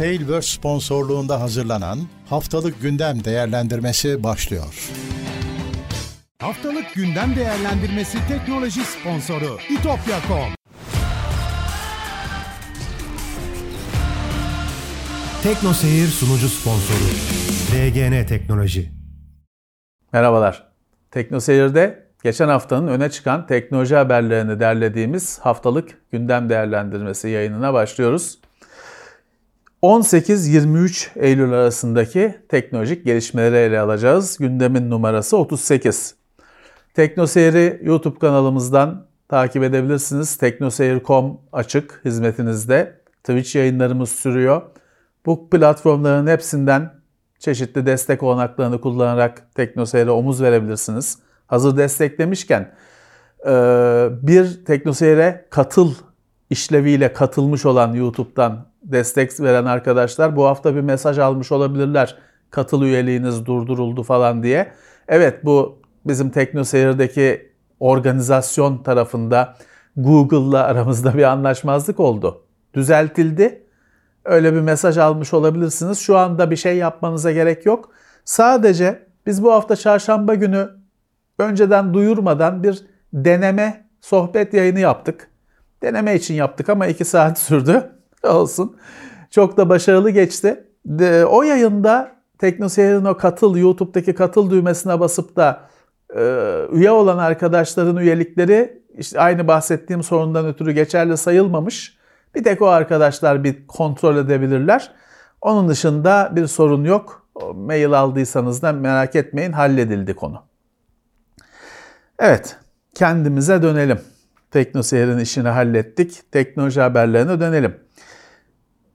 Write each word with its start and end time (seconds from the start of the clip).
Tailverse 0.00 0.56
sponsorluğunda 0.56 1.40
hazırlanan 1.40 1.98
Haftalık 2.28 2.82
Gündem 2.82 3.24
Değerlendirmesi 3.24 4.22
başlıyor. 4.22 4.90
Haftalık 6.38 6.94
gündem 6.94 7.36
değerlendirmesi 7.36 8.18
teknoloji 8.28 8.80
sponsoru 8.80 9.58
itopya.com 9.70 10.54
Tekno 15.42 15.72
Seyir 15.72 16.06
sunucu 16.06 16.48
sponsoru 16.48 17.10
DGN 17.72 18.26
Teknoloji. 18.26 18.92
Merhabalar. 20.12 20.66
Tekno 21.10 21.40
Seyir'de 21.40 22.06
geçen 22.24 22.48
haftanın 22.48 22.88
öne 22.88 23.10
çıkan 23.10 23.46
teknoloji 23.46 23.96
haberlerini 23.96 24.60
derlediğimiz 24.60 25.38
haftalık 25.38 26.10
gündem 26.12 26.48
değerlendirmesi 26.48 27.28
yayınına 27.28 27.74
başlıyoruz. 27.74 28.39
18-23 29.82 31.08
Eylül 31.16 31.52
arasındaki 31.52 32.34
teknolojik 32.48 33.04
gelişmeleri 33.04 33.56
ele 33.56 33.80
alacağız. 33.80 34.36
Gündemin 34.38 34.90
numarası 34.90 35.36
38. 35.36 36.14
Teknoseyir'i 36.94 37.80
YouTube 37.82 38.18
kanalımızdan 38.18 39.06
takip 39.28 39.62
edebilirsiniz. 39.62 40.36
Teknoseyir.com 40.36 41.40
açık 41.52 42.00
hizmetinizde. 42.04 43.00
Twitch 43.24 43.56
yayınlarımız 43.56 44.10
sürüyor. 44.10 44.62
Bu 45.26 45.50
platformların 45.50 46.26
hepsinden 46.26 46.92
çeşitli 47.38 47.86
destek 47.86 48.22
olanaklarını 48.22 48.80
kullanarak 48.80 49.54
Teknoseyir'e 49.54 50.10
omuz 50.10 50.42
verebilirsiniz. 50.42 51.18
Hazır 51.46 51.76
desteklemişken 51.76 52.74
bir 54.22 54.64
Teknoseyir'e 54.64 55.46
katıl 55.50 55.94
işleviyle 56.50 57.12
katılmış 57.12 57.66
olan 57.66 57.92
YouTube'dan 57.92 58.66
destek 58.82 59.40
veren 59.40 59.64
arkadaşlar 59.64 60.36
bu 60.36 60.46
hafta 60.46 60.74
bir 60.74 60.80
mesaj 60.80 61.18
almış 61.18 61.52
olabilirler. 61.52 62.18
Katıl 62.50 62.82
üyeliğiniz 62.82 63.46
durduruldu 63.46 64.02
falan 64.02 64.42
diye. 64.42 64.72
Evet 65.08 65.44
bu 65.44 65.78
bizim 66.06 66.30
TeknoSeyir'deki 66.30 67.52
organizasyon 67.80 68.82
tarafında 68.82 69.56
Google'la 69.96 70.64
aramızda 70.64 71.14
bir 71.14 71.22
anlaşmazlık 71.22 72.00
oldu. 72.00 72.42
Düzeltildi. 72.74 73.62
Öyle 74.24 74.54
bir 74.54 74.60
mesaj 74.60 74.98
almış 74.98 75.34
olabilirsiniz. 75.34 75.98
Şu 75.98 76.16
anda 76.16 76.50
bir 76.50 76.56
şey 76.56 76.76
yapmanıza 76.76 77.32
gerek 77.32 77.66
yok. 77.66 77.90
Sadece 78.24 79.06
biz 79.26 79.42
bu 79.42 79.52
hafta 79.52 79.76
çarşamba 79.76 80.34
günü 80.34 80.68
önceden 81.38 81.94
duyurmadan 81.94 82.62
bir 82.62 82.86
deneme 83.12 83.86
sohbet 84.00 84.54
yayını 84.54 84.80
yaptık. 84.80 85.29
Deneme 85.82 86.14
için 86.14 86.34
yaptık 86.34 86.68
ama 86.68 86.86
2 86.86 87.04
saat 87.04 87.38
sürdü. 87.38 87.90
Olsun. 88.22 88.76
Çok 89.30 89.56
da 89.56 89.68
başarılı 89.68 90.10
geçti. 90.10 90.64
De, 90.86 91.26
o 91.26 91.42
yayında 91.42 92.12
Teknoseyir'in 92.38 93.04
o 93.04 93.16
katıl, 93.16 93.56
YouTube'daki 93.56 94.14
katıl 94.14 94.50
düğmesine 94.50 95.00
basıp 95.00 95.36
da 95.36 95.60
e, 96.16 96.22
üye 96.72 96.90
olan 96.90 97.18
arkadaşların 97.18 97.96
üyelikleri 97.96 98.82
işte 98.98 99.20
aynı 99.20 99.48
bahsettiğim 99.48 100.02
sorundan 100.02 100.46
ötürü 100.46 100.72
geçerli 100.72 101.16
sayılmamış. 101.16 101.96
Bir 102.34 102.44
tek 102.44 102.62
o 102.62 102.66
arkadaşlar 102.66 103.44
bir 103.44 103.66
kontrol 103.66 104.16
edebilirler. 104.16 104.92
Onun 105.40 105.68
dışında 105.68 106.32
bir 106.36 106.46
sorun 106.46 106.84
yok. 106.84 107.26
O 107.34 107.54
mail 107.54 107.92
aldıysanız 107.92 108.62
da 108.62 108.72
merak 108.72 109.16
etmeyin 109.16 109.52
halledildi 109.52 110.14
konu. 110.14 110.42
Evet, 112.18 112.56
kendimize 112.94 113.62
dönelim. 113.62 114.00
Teknoseyir'in 114.50 115.18
işini 115.18 115.48
hallettik. 115.48 116.32
Teknoloji 116.32 116.80
haberlerine 116.80 117.40
dönelim. 117.40 117.74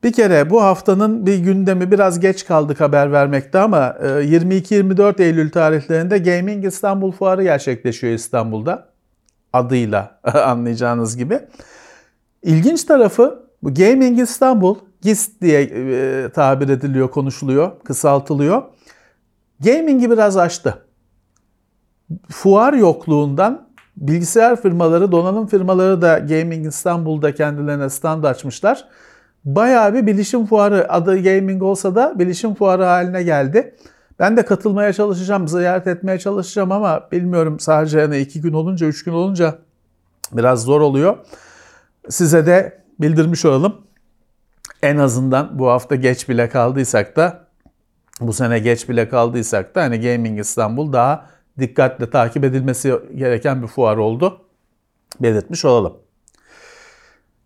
Bir 0.03 0.13
kere 0.13 0.49
bu 0.49 0.63
haftanın 0.63 1.25
bir 1.25 1.37
gündemi 1.37 1.91
biraz 1.91 2.19
geç 2.19 2.45
kaldık 2.45 2.81
haber 2.81 3.11
vermekte 3.11 3.59
ama 3.59 3.95
22-24 3.99 5.21
e, 5.21 5.25
Eylül 5.25 5.51
tarihlerinde 5.51 6.17
Gaming 6.17 6.65
İstanbul 6.65 7.11
Fuarı 7.11 7.43
gerçekleşiyor 7.43 8.13
İstanbul'da. 8.13 8.89
Adıyla 9.53 10.19
anlayacağınız 10.33 11.17
gibi. 11.17 11.39
İlginç 12.43 12.83
tarafı 12.83 13.45
bu 13.63 13.73
Gaming 13.73 14.19
İstanbul, 14.19 14.75
GIST 15.01 15.41
diye 15.41 15.61
e, 15.61 16.29
tabir 16.29 16.69
ediliyor, 16.69 17.11
konuşuluyor, 17.11 17.71
kısaltılıyor. 17.83 18.63
Gaming'i 19.59 20.11
biraz 20.11 20.37
açtı. 20.37 20.85
Fuar 22.29 22.73
yokluğundan 22.73 23.69
bilgisayar 23.97 24.61
firmaları, 24.61 25.11
donanım 25.11 25.47
firmaları 25.47 26.01
da 26.01 26.19
Gaming 26.19 26.67
İstanbul'da 26.67 27.33
kendilerine 27.33 27.89
stand 27.89 28.23
açmışlar 28.23 28.85
bayağı 29.45 29.93
bir 29.93 30.05
bilişim 30.05 30.45
fuarı 30.45 30.93
adı 30.93 31.23
gaming 31.23 31.63
olsa 31.63 31.95
da 31.95 32.19
bilişim 32.19 32.55
fuarı 32.55 32.83
haline 32.83 33.23
geldi. 33.23 33.75
Ben 34.19 34.37
de 34.37 34.45
katılmaya 34.45 34.93
çalışacağım, 34.93 35.47
ziyaret 35.47 35.87
etmeye 35.87 36.19
çalışacağım 36.19 36.71
ama 36.71 37.07
bilmiyorum 37.11 37.59
sadece 37.59 37.99
yani 37.99 38.17
iki 38.17 38.41
gün 38.41 38.53
olunca, 38.53 38.87
üç 38.87 39.03
gün 39.03 39.11
olunca 39.11 39.57
biraz 40.31 40.63
zor 40.63 40.81
oluyor. 40.81 41.17
Size 42.09 42.45
de 42.45 42.81
bildirmiş 42.99 43.45
olalım. 43.45 43.75
En 44.83 44.97
azından 44.97 45.59
bu 45.59 45.67
hafta 45.67 45.95
geç 45.95 46.29
bile 46.29 46.49
kaldıysak 46.49 47.15
da 47.15 47.45
bu 48.21 48.33
sene 48.33 48.59
geç 48.59 48.89
bile 48.89 49.09
kaldıysak 49.09 49.75
da 49.75 49.81
hani 49.81 50.01
Gaming 50.01 50.39
İstanbul 50.39 50.93
daha 50.93 51.25
dikkatle 51.59 52.09
takip 52.09 52.43
edilmesi 52.43 52.93
gereken 53.15 53.61
bir 53.61 53.67
fuar 53.67 53.97
oldu. 53.97 54.41
Belirtmiş 55.19 55.65
olalım. 55.65 55.97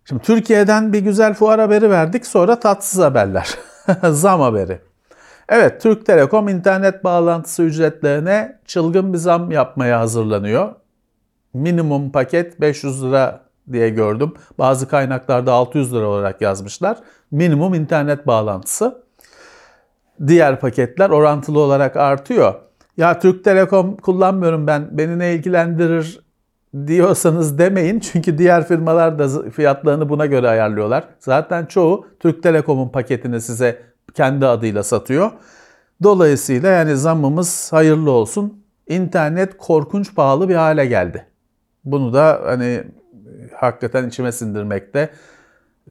Şimdi 0.04 0.22
Türkiye'den 0.22 0.92
bir 0.92 0.98
güzel 0.98 1.34
fuar 1.34 1.60
haberi 1.60 1.90
verdik 1.90 2.26
sonra 2.26 2.60
tatsız 2.60 3.00
haberler. 3.00 3.58
zam 4.10 4.40
haberi. 4.40 4.80
Evet 5.48 5.80
Türk 5.80 6.06
Telekom 6.06 6.48
internet 6.48 7.04
bağlantısı 7.04 7.62
ücretlerine 7.62 8.58
çılgın 8.66 9.12
bir 9.12 9.18
zam 9.18 9.50
yapmaya 9.50 10.00
hazırlanıyor. 10.00 10.74
Minimum 11.54 12.12
paket 12.12 12.60
500 12.60 13.04
lira 13.04 13.40
diye 13.72 13.88
gördüm. 13.88 14.34
Bazı 14.58 14.88
kaynaklarda 14.88 15.52
600 15.52 15.94
lira 15.94 16.06
olarak 16.06 16.40
yazmışlar. 16.40 16.98
Minimum 17.30 17.74
internet 17.74 18.26
bağlantısı. 18.26 19.04
Diğer 20.26 20.60
paketler 20.60 21.10
orantılı 21.10 21.58
olarak 21.58 21.96
artıyor. 21.96 22.54
Ya 23.00 23.18
Türk 23.18 23.44
Telekom 23.44 23.96
kullanmıyorum 23.96 24.66
ben, 24.66 24.88
beni 24.98 25.18
ne 25.18 25.34
ilgilendirir 25.34 26.20
diyorsanız 26.86 27.58
demeyin. 27.58 28.00
Çünkü 28.12 28.38
diğer 28.38 28.68
firmalar 28.68 29.18
da 29.18 29.50
fiyatlarını 29.50 30.08
buna 30.08 30.26
göre 30.26 30.48
ayarlıyorlar. 30.48 31.04
Zaten 31.18 31.66
çoğu 31.66 32.06
Türk 32.20 32.42
Telekom'un 32.42 32.88
paketini 32.88 33.40
size 33.40 33.82
kendi 34.14 34.46
adıyla 34.46 34.82
satıyor. 34.82 35.30
Dolayısıyla 36.02 36.68
yani 36.68 36.96
zammımız 36.96 37.72
hayırlı 37.72 38.10
olsun. 38.10 38.64
İnternet 38.88 39.56
korkunç 39.56 40.14
pahalı 40.14 40.48
bir 40.48 40.54
hale 40.54 40.86
geldi. 40.86 41.26
Bunu 41.84 42.12
da 42.14 42.40
hani 42.44 42.84
hakikaten 43.56 44.08
içime 44.08 44.32
sindirmekte, 44.32 45.10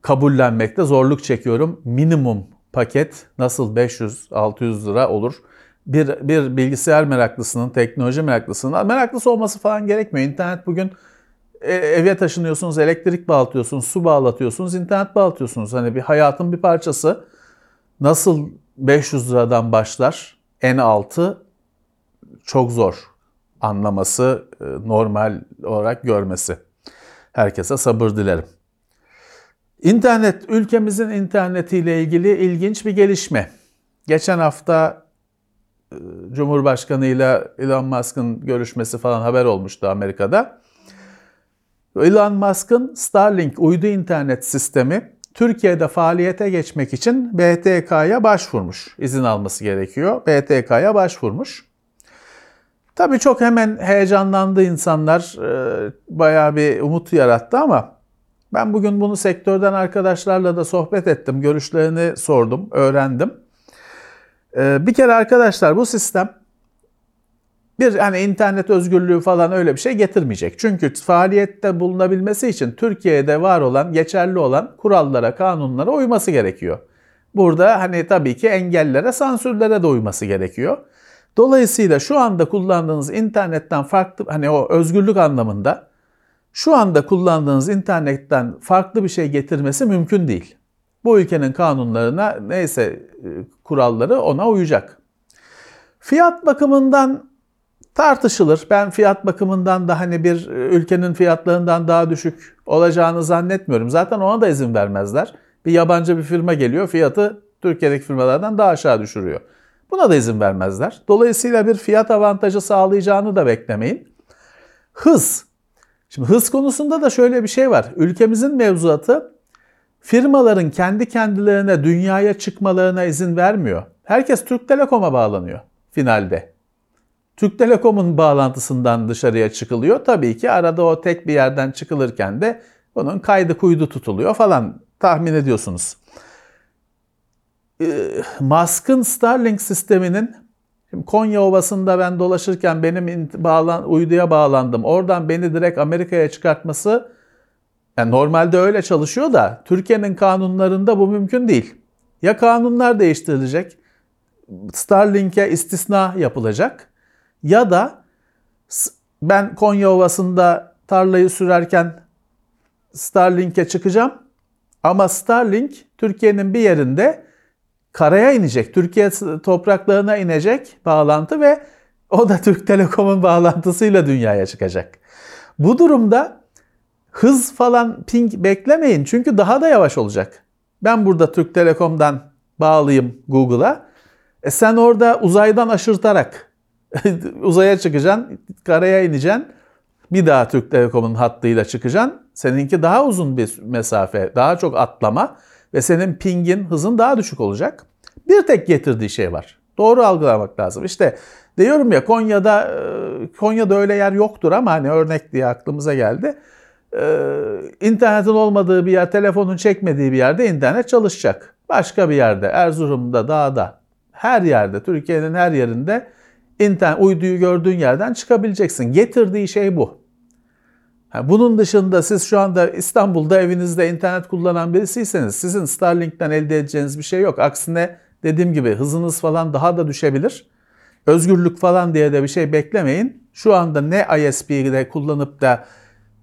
kabullenmekte 0.02 0.84
zorluk 0.84 1.24
çekiyorum. 1.24 1.82
Minimum 1.86 2.48
paket 2.74 3.26
nasıl 3.38 3.76
500-600 3.76 4.86
lira 4.86 5.10
olur? 5.10 5.34
Bir, 5.90 6.28
bir 6.28 6.58
bilgisayar 6.58 7.04
meraklısının, 7.04 7.70
teknoloji 7.70 8.22
meraklısının, 8.22 8.88
meraklısı 8.88 9.32
olması 9.32 9.60
falan 9.60 9.88
gerekmiyor. 9.88 10.28
İnternet 10.28 10.68
bugün 10.68 10.92
e, 11.62 11.74
eve 11.74 12.18
taşınıyorsunuz, 12.18 12.78
elektrik 12.78 13.28
bağlatıyorsunuz, 13.28 13.86
su 13.88 14.04
bağlatıyorsunuz, 14.04 14.76
internet 14.76 15.16
bağlatıyorsunuz. 15.16 15.74
Hani 15.74 15.96
bir 15.96 16.02
hayatın 16.02 16.52
bir 16.52 16.58
parçası. 16.58 17.26
Nasıl 18.02 18.50
500 18.78 19.32
liradan 19.32 19.72
başlar 19.72 20.38
en 20.62 20.78
altı 20.78 21.44
çok 22.46 22.72
zor 22.72 22.96
anlaması, 23.62 24.46
e, 24.62 24.66
normal 24.66 25.42
olarak 25.64 26.04
görmesi. 26.04 26.58
Herkese 27.34 27.78
sabır 27.78 28.10
dilerim. 28.10 28.46
İnternet, 29.82 30.50
ülkemizin 30.50 31.10
internetiyle 31.10 32.04
ilgili 32.04 32.38
ilginç 32.38 32.86
bir 32.86 32.92
gelişme. 32.92 33.52
Geçen 34.08 34.40
hafta 34.40 35.09
Cumhurbaşkanı 36.32 37.06
ile 37.06 37.48
Elon 37.58 37.86
Musk'ın 37.86 38.40
görüşmesi 38.40 38.98
falan 38.98 39.22
haber 39.22 39.46
olmuştu 39.46 39.88
Amerika'da. 39.88 40.62
Elon 42.00 42.34
Musk'ın 42.34 42.94
Starlink 42.94 43.60
uydu 43.60 43.88
internet 43.88 44.46
sistemi 44.46 45.12
Türkiye'de 45.34 45.88
faaliyete 45.88 46.50
geçmek 46.50 46.94
için 46.94 47.38
BTK'ya 47.38 48.24
başvurmuş. 48.24 48.96
İzin 48.98 49.24
alması 49.24 49.64
gerekiyor. 49.64 50.22
BTK'ya 50.28 50.96
başvurmuş. 50.96 51.66
Tabii 52.96 53.20
çok 53.20 53.42
hemen 53.42 53.78
heyecanlandı 53.82 54.64
insanlar. 54.64 55.36
E, 55.44 55.92
bayağı 56.10 56.56
bir 56.56 56.82
umut 56.82 57.14
yarattı 57.14 57.58
ama 57.58 57.96
ben 58.54 58.74
bugün 58.74 59.02
bunu 59.02 59.16
sektörden 59.16 59.74
arkadaşlarla 59.74 60.58
da 60.58 60.66
sohbet 60.66 61.08
ettim. 61.08 61.42
Görüşlerini 61.42 62.18
sordum, 62.18 62.68
öğrendim. 62.72 63.34
Ee, 64.58 64.88
bir 64.88 64.94
kere 64.94 65.14
arkadaşlar 65.14 65.78
bu 65.78 65.86
sistem 65.86 66.40
bir 67.80 67.96
hani 67.96 68.20
internet 68.20 68.70
özgürlüğü 68.70 69.22
falan 69.22 69.52
öyle 69.52 69.76
bir 69.76 69.80
şey 69.80 69.94
getirmeyecek. 69.94 70.60
Çünkü 70.60 70.94
faaliyette 70.94 71.80
bulunabilmesi 71.80 72.48
için 72.48 72.72
Türkiye'de 72.72 73.42
var 73.42 73.62
olan, 73.62 73.94
geçerli 73.94 74.40
olan 74.40 74.76
kurallara, 74.78 75.36
kanunlara 75.36 75.92
uyması 75.92 76.32
gerekiyor. 76.32 76.80
Burada 77.36 77.80
hani 77.80 78.08
tabii 78.08 78.38
ki 78.38 78.48
engellere, 78.48 79.12
sansürlere 79.12 79.84
de 79.84 79.88
uyması 79.88 80.26
gerekiyor. 80.26 80.78
Dolayısıyla 81.38 82.00
şu 82.00 82.20
anda 82.20 82.46
kullandığınız 82.46 83.10
internetten 83.10 83.84
farklı 83.84 84.26
hani 84.30 84.50
o 84.50 84.70
özgürlük 84.70 85.18
anlamında 85.18 85.88
şu 86.54 86.76
anda 86.76 87.06
kullandığınız 87.06 87.70
internetten 87.70 88.60
farklı 88.60 89.04
bir 89.04 89.10
şey 89.10 89.30
getirmesi 89.30 89.86
mümkün 89.86 90.28
değil. 90.28 90.56
Bu 91.04 91.20
ülkenin 91.20 91.54
kanunlarına 91.54 92.38
neyse 92.48 92.84
e, 92.84 93.30
kuralları 93.64 94.22
ona 94.22 94.50
uyacak. 94.50 94.98
Fiyat 96.00 96.46
bakımından 96.46 97.30
tartışılır. 97.96 98.68
Ben 98.70 98.90
fiyat 98.90 99.26
bakımından 99.26 99.88
da 99.88 100.00
hani 100.00 100.24
bir 100.24 100.50
e, 100.50 100.76
ülkenin 100.76 101.14
fiyatlarından 101.14 101.88
daha 101.88 102.10
düşük 102.10 102.58
olacağını 102.66 103.24
zannetmiyorum. 103.24 103.90
Zaten 103.90 104.20
ona 104.20 104.42
da 104.42 104.48
izin 104.48 104.74
vermezler. 104.74 105.36
Bir 105.66 105.72
yabancı 105.72 106.18
bir 106.18 106.24
firma 106.24 106.54
geliyor 106.54 106.88
fiyatı 106.88 107.42
Türkiye'deki 107.62 108.06
firmalardan 108.06 108.58
daha 108.58 108.70
aşağı 108.70 109.02
düşürüyor. 109.02 109.42
Buna 109.92 110.10
da 110.10 110.16
izin 110.16 110.40
vermezler. 110.40 111.02
Dolayısıyla 111.08 111.68
bir 111.68 111.76
fiyat 111.76 112.12
avantajı 112.12 112.62
sağlayacağını 112.62 113.36
da 113.36 113.46
beklemeyin. 113.46 114.08
Hız. 114.94 115.46
Şimdi 116.10 116.28
hız 116.28 116.50
konusunda 116.50 117.02
da 117.02 117.10
şöyle 117.10 117.44
bir 117.44 117.48
şey 117.48 117.70
var. 117.70 117.86
Ülkemizin 117.96 118.56
mevzuatı 118.56 119.34
firmaların 120.00 120.72
kendi 120.72 121.10
kendilerine 121.10 121.84
dünyaya 121.84 122.34
çıkmalarına 122.34 123.04
izin 123.04 123.38
vermiyor. 123.38 123.84
Herkes 124.04 124.46
Türk 124.46 124.68
Telekom'a 124.68 125.14
bağlanıyor 125.14 125.60
finalde. 125.92 126.54
Türk 127.38 127.60
Telekom'un 127.60 128.18
bağlantısından 128.18 129.10
dışarıya 129.10 129.52
çıkılıyor. 129.52 130.06
Tabii 130.06 130.38
ki 130.38 130.52
arada 130.52 130.84
o 130.84 131.02
tek 131.02 131.28
bir 131.28 131.34
yerden 131.34 131.72
çıkılırken 131.72 132.42
de 132.42 132.62
bunun 132.96 133.20
kaydı 133.20 133.58
kuydu 133.58 133.90
tutuluyor 133.90 134.34
falan 134.34 134.82
tahmin 135.00 135.34
ediyorsunuz. 135.34 135.98
Ee, 137.82 137.86
Musk'ın 138.40 139.02
Starlink 139.02 139.62
sisteminin 139.62 140.36
Konya 141.06 141.42
Ovası'nda 141.42 142.00
ben 142.00 142.20
dolaşırken 142.20 142.84
benim 142.84 143.30
bağlan, 143.38 143.90
uyduya 143.90 144.30
bağlandım. 144.30 144.86
Oradan 144.86 145.30
beni 145.30 145.54
direkt 145.54 145.78
Amerika'ya 145.78 146.32
çıkartması 146.32 147.12
yani 148.00 148.12
normalde 148.12 148.58
öyle 148.58 148.82
çalışıyor 148.82 149.34
da 149.34 149.62
Türkiye'nin 149.66 150.16
kanunlarında 150.16 151.00
bu 151.00 151.08
mümkün 151.08 151.48
değil. 151.48 151.76
Ya 152.22 152.38
kanunlar 152.38 153.00
değiştirilecek, 153.00 153.78
Starlink'e 154.74 155.50
istisna 155.50 156.14
yapılacak 156.18 156.90
ya 157.44 157.72
da 157.72 158.04
ben 159.22 159.56
Konya 159.56 159.92
Ovası'nda 159.92 160.76
tarlayı 160.88 161.30
sürerken 161.30 162.02
Starlink'e 162.94 163.68
çıkacağım 163.68 164.14
ama 164.84 165.08
Starlink 165.08 165.74
Türkiye'nin 165.98 166.54
bir 166.54 166.60
yerinde 166.60 167.24
karaya 167.92 168.32
inecek. 168.32 168.74
Türkiye 168.74 169.10
topraklarına 169.44 170.18
inecek 170.18 170.78
bağlantı 170.86 171.40
ve 171.42 171.64
o 172.10 172.30
da 172.30 172.38
Türk 172.42 172.68
Telekom'un 172.68 173.24
bağlantısıyla 173.24 174.06
dünyaya 174.06 174.46
çıkacak. 174.46 175.00
Bu 175.60 175.78
durumda 175.78 176.39
hız 177.20 177.54
falan 177.54 178.04
ping 178.04 178.34
beklemeyin 178.34 179.04
çünkü 179.04 179.38
daha 179.38 179.62
da 179.62 179.68
yavaş 179.68 179.98
olacak. 179.98 180.44
Ben 180.84 181.06
burada 181.06 181.32
Türk 181.32 181.54
Telekom'dan 181.54 182.22
bağlayayım 182.60 183.18
Google'a. 183.28 183.86
E 184.44 184.52
sen 184.52 184.76
orada 184.76 185.20
uzaydan 185.22 185.70
aşırtarak 185.70 186.52
uzaya 187.42 187.80
çıkacaksın, 187.80 188.40
karaya 188.64 189.04
ineceksin. 189.04 189.46
Bir 190.12 190.26
daha 190.26 190.48
Türk 190.48 190.72
Telekom'un 190.72 191.16
hattıyla 191.16 191.66
çıkacaksın. 191.66 192.22
Seninki 192.34 192.82
daha 192.82 193.06
uzun 193.06 193.38
bir 193.38 193.60
mesafe, 193.62 194.32
daha 194.36 194.58
çok 194.58 194.78
atlama 194.78 195.38
ve 195.74 195.82
senin 195.82 196.16
pingin, 196.16 196.64
hızın 196.64 196.98
daha 196.98 197.18
düşük 197.18 197.40
olacak. 197.40 197.86
Bir 198.28 198.42
tek 198.42 198.68
getirdiği 198.68 199.10
şey 199.10 199.34
var. 199.34 199.60
Doğru 199.78 200.04
algılamak 200.04 200.60
lazım. 200.60 200.86
İşte 200.86 201.18
diyorum 201.58 201.92
ya 201.92 202.06
Konya'da 202.06 202.62
e, 202.62 203.32
Konya'da 203.38 203.76
öyle 203.76 203.94
yer 203.94 204.12
yoktur 204.12 204.52
ama 204.52 204.72
hani 204.72 204.90
örnek 204.90 205.34
diye 205.34 205.46
aklımıza 205.46 205.94
geldi. 205.94 206.36
Ee, 206.98 207.62
internetin 207.82 208.30
olmadığı 208.30 208.86
bir 208.86 208.92
yer, 208.92 209.12
telefonun 209.12 209.58
çekmediği 209.58 210.12
bir 210.12 210.18
yerde 210.18 210.48
internet 210.48 210.90
çalışacak. 210.90 211.56
Başka 211.70 212.10
bir 212.10 212.16
yerde, 212.16 212.48
Erzurum'da, 212.48 213.28
dağda, 213.28 213.82
her 214.12 214.42
yerde, 214.42 214.84
Türkiye'nin 214.84 215.34
her 215.34 215.52
yerinde 215.52 216.08
internet 216.60 217.00
uyduyu 217.00 217.40
gördüğün 217.40 217.78
yerden 217.78 218.14
çıkabileceksin. 218.14 218.94
Getirdiği 218.94 219.48
şey 219.48 219.78
bu. 219.78 220.00
Bunun 221.24 221.58
dışında 221.58 222.02
siz 222.02 222.24
şu 222.24 222.40
anda 222.40 222.70
İstanbul'da 222.70 223.42
evinizde 223.42 223.90
internet 223.90 224.28
kullanan 224.28 224.74
birisiyseniz 224.74 225.36
sizin 225.36 225.66
Starlink'ten 225.66 226.32
elde 226.32 226.60
edeceğiniz 226.60 226.98
bir 226.98 227.04
şey 227.04 227.22
yok. 227.22 227.40
Aksine 227.40 227.98
dediğim 228.24 228.54
gibi 228.54 228.76
hızınız 228.76 229.22
falan 229.22 229.54
daha 229.54 229.78
da 229.78 229.88
düşebilir. 229.88 230.48
Özgürlük 231.06 231.60
falan 231.60 231.94
diye 231.94 232.14
de 232.14 232.24
bir 232.24 232.28
şey 232.28 232.54
beklemeyin. 232.54 233.24
Şu 233.34 233.56
anda 233.56 233.82
ne 233.82 234.08
ISP'de 234.28 234.90
kullanıp 234.90 235.42
da 235.42 235.66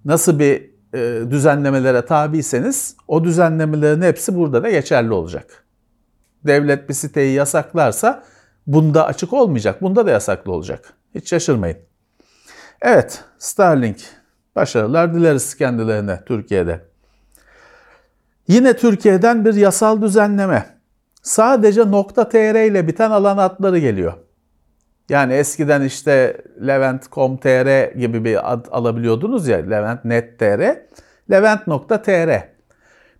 nasıl 0.06 0.38
bir 0.38 0.70
e, 0.94 1.30
düzenlemelere 1.30 2.06
tabiyseniz 2.06 2.96
o 3.08 3.24
düzenlemelerin 3.24 4.02
hepsi 4.02 4.34
burada 4.36 4.62
da 4.62 4.70
geçerli 4.70 5.12
olacak. 5.12 5.64
Devlet 6.46 6.88
bir 6.88 6.94
siteyi 6.94 7.34
yasaklarsa 7.34 8.24
bunda 8.66 9.06
açık 9.06 9.32
olmayacak. 9.32 9.82
Bunda 9.82 10.06
da 10.06 10.10
yasaklı 10.10 10.52
olacak. 10.52 10.92
Hiç 11.14 11.28
şaşırmayın. 11.28 11.78
Evet, 12.82 13.24
Starlink 13.38 13.98
Başarılar 14.56 15.14
dileriz 15.14 15.54
kendilerine 15.56 16.20
Türkiye'de. 16.26 16.80
Yine 18.48 18.76
Türkiye'den 18.76 19.44
bir 19.44 19.54
yasal 19.54 20.02
düzenleme. 20.02 20.66
Sadece 21.22 21.82
.tr 22.14 22.66
ile 22.66 22.88
biten 22.88 23.10
alan 23.10 23.38
adları 23.38 23.78
geliyor. 23.78 24.12
Yani 25.08 25.32
eskiden 25.32 25.82
işte 25.82 26.36
Levent.com.tr 26.66 27.92
gibi 27.98 28.24
bir 28.24 28.52
ad 28.52 28.66
alabiliyordunuz 28.70 29.48
ya 29.48 29.58
Levent.net.tr, 29.58 30.76
Levent.tr. 31.30 32.56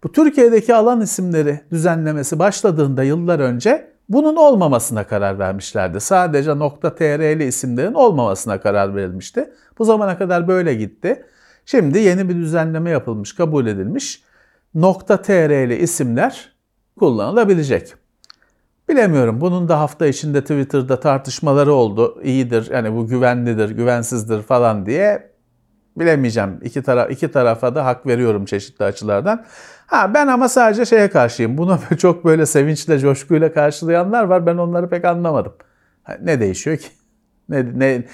Bu 0.04 0.12
Türkiye'deki 0.12 0.74
alan 0.74 1.00
isimleri 1.00 1.60
düzenlemesi 1.70 2.38
başladığında 2.38 3.02
yıllar 3.02 3.38
önce 3.38 3.90
bunun 4.08 4.36
olmamasına 4.36 5.06
karar 5.06 5.38
vermişlerdi. 5.38 6.00
Sadece 6.00 6.50
.tr'li 6.96 7.44
isimlerin 7.44 7.94
olmamasına 7.94 8.60
karar 8.60 8.94
verilmişti. 8.96 9.50
Bu 9.78 9.84
zamana 9.84 10.18
kadar 10.18 10.48
böyle 10.48 10.74
gitti. 10.74 11.24
Şimdi 11.66 11.98
yeni 11.98 12.28
bir 12.28 12.34
düzenleme 12.34 12.90
yapılmış, 12.90 13.34
kabul 13.34 13.66
edilmiş. 13.66 14.22
.tr'li 15.24 15.74
isimler 15.74 16.52
kullanılabilecek. 16.98 18.05
Bilemiyorum. 18.88 19.40
Bunun 19.40 19.68
da 19.68 19.80
hafta 19.80 20.06
içinde 20.06 20.40
Twitter'da 20.40 21.00
tartışmaları 21.00 21.72
oldu. 21.72 22.20
İyidir, 22.22 22.70
yani 22.72 22.96
bu 22.96 23.06
güvenlidir, 23.06 23.70
güvensizdir 23.70 24.42
falan 24.42 24.86
diye. 24.86 25.32
Bilemeyeceğim. 25.98 26.60
İki, 26.62 26.82
tara 26.82 27.06
iki 27.06 27.30
tarafa 27.30 27.74
da 27.74 27.86
hak 27.86 28.06
veriyorum 28.06 28.44
çeşitli 28.44 28.84
açılardan. 28.84 29.44
Ha 29.86 30.14
ben 30.14 30.26
ama 30.26 30.48
sadece 30.48 30.84
şeye 30.84 31.10
karşıyım. 31.10 31.58
Bunu 31.58 31.78
çok 31.98 32.24
böyle 32.24 32.46
sevinçle, 32.46 32.98
coşkuyla 32.98 33.52
karşılayanlar 33.52 34.24
var. 34.24 34.46
Ben 34.46 34.56
onları 34.56 34.88
pek 34.88 35.04
anlamadım. 35.04 35.52
Ne 36.22 36.40
değişiyor 36.40 36.76
ki? 36.76 36.88
Ne, 37.48 37.78
ne 37.78 38.04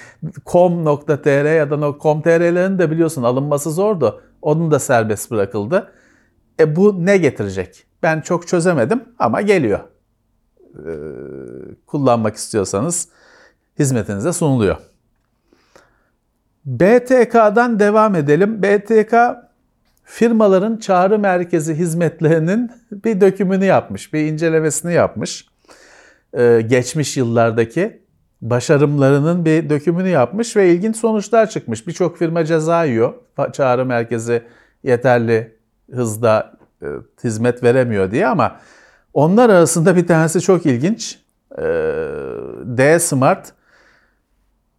com.tr 0.45 1.55
ya 1.55 1.71
da 1.71 1.95
com.tr'lerin 2.01 2.79
de 2.79 2.91
biliyorsun 2.91 3.23
alınması 3.23 3.71
zordu. 3.71 4.21
Onun 4.41 4.71
da 4.71 4.79
serbest 4.79 5.31
bırakıldı. 5.31 5.91
E 6.59 6.75
bu 6.75 7.05
ne 7.05 7.17
getirecek? 7.17 7.85
Ben 8.03 8.21
çok 8.21 8.47
çözemedim 8.47 9.03
ama 9.19 9.41
geliyor. 9.41 9.79
Ee, 10.73 10.91
kullanmak 11.87 12.35
istiyorsanız 12.35 13.07
hizmetinize 13.79 14.33
sunuluyor. 14.33 14.75
BTK'dan 16.65 17.79
devam 17.79 18.15
edelim. 18.15 18.63
BTK 18.63 19.15
firmaların 20.03 20.77
çağrı 20.77 21.19
merkezi 21.19 21.75
hizmetlerinin 21.75 22.71
bir 22.91 23.21
dökümünü 23.21 23.65
yapmış, 23.65 24.13
bir 24.13 24.19
incelemesini 24.19 24.93
yapmış. 24.93 25.47
Ee, 26.37 26.61
geçmiş 26.67 27.17
yıllardaki 27.17 28.03
başarımlarının 28.41 29.45
bir 29.45 29.69
dökümünü 29.69 30.09
yapmış 30.09 30.55
ve 30.55 30.69
ilginç 30.69 30.97
sonuçlar 30.97 31.49
çıkmış. 31.49 31.87
Birçok 31.87 32.17
firma 32.17 32.45
ceza 32.45 32.83
yiyor. 32.83 33.13
Çağrı 33.53 33.85
merkezi 33.85 34.43
yeterli 34.83 35.55
hızda 35.91 36.53
e, 36.81 36.87
hizmet 37.23 37.63
veremiyor 37.63 38.11
diye 38.11 38.27
ama 38.27 38.59
onlar 39.13 39.49
arasında 39.49 39.95
bir 39.95 40.07
tanesi 40.07 40.41
çok 40.41 40.65
ilginç. 40.65 41.19
E, 41.57 41.63
D-Smart 42.65 43.53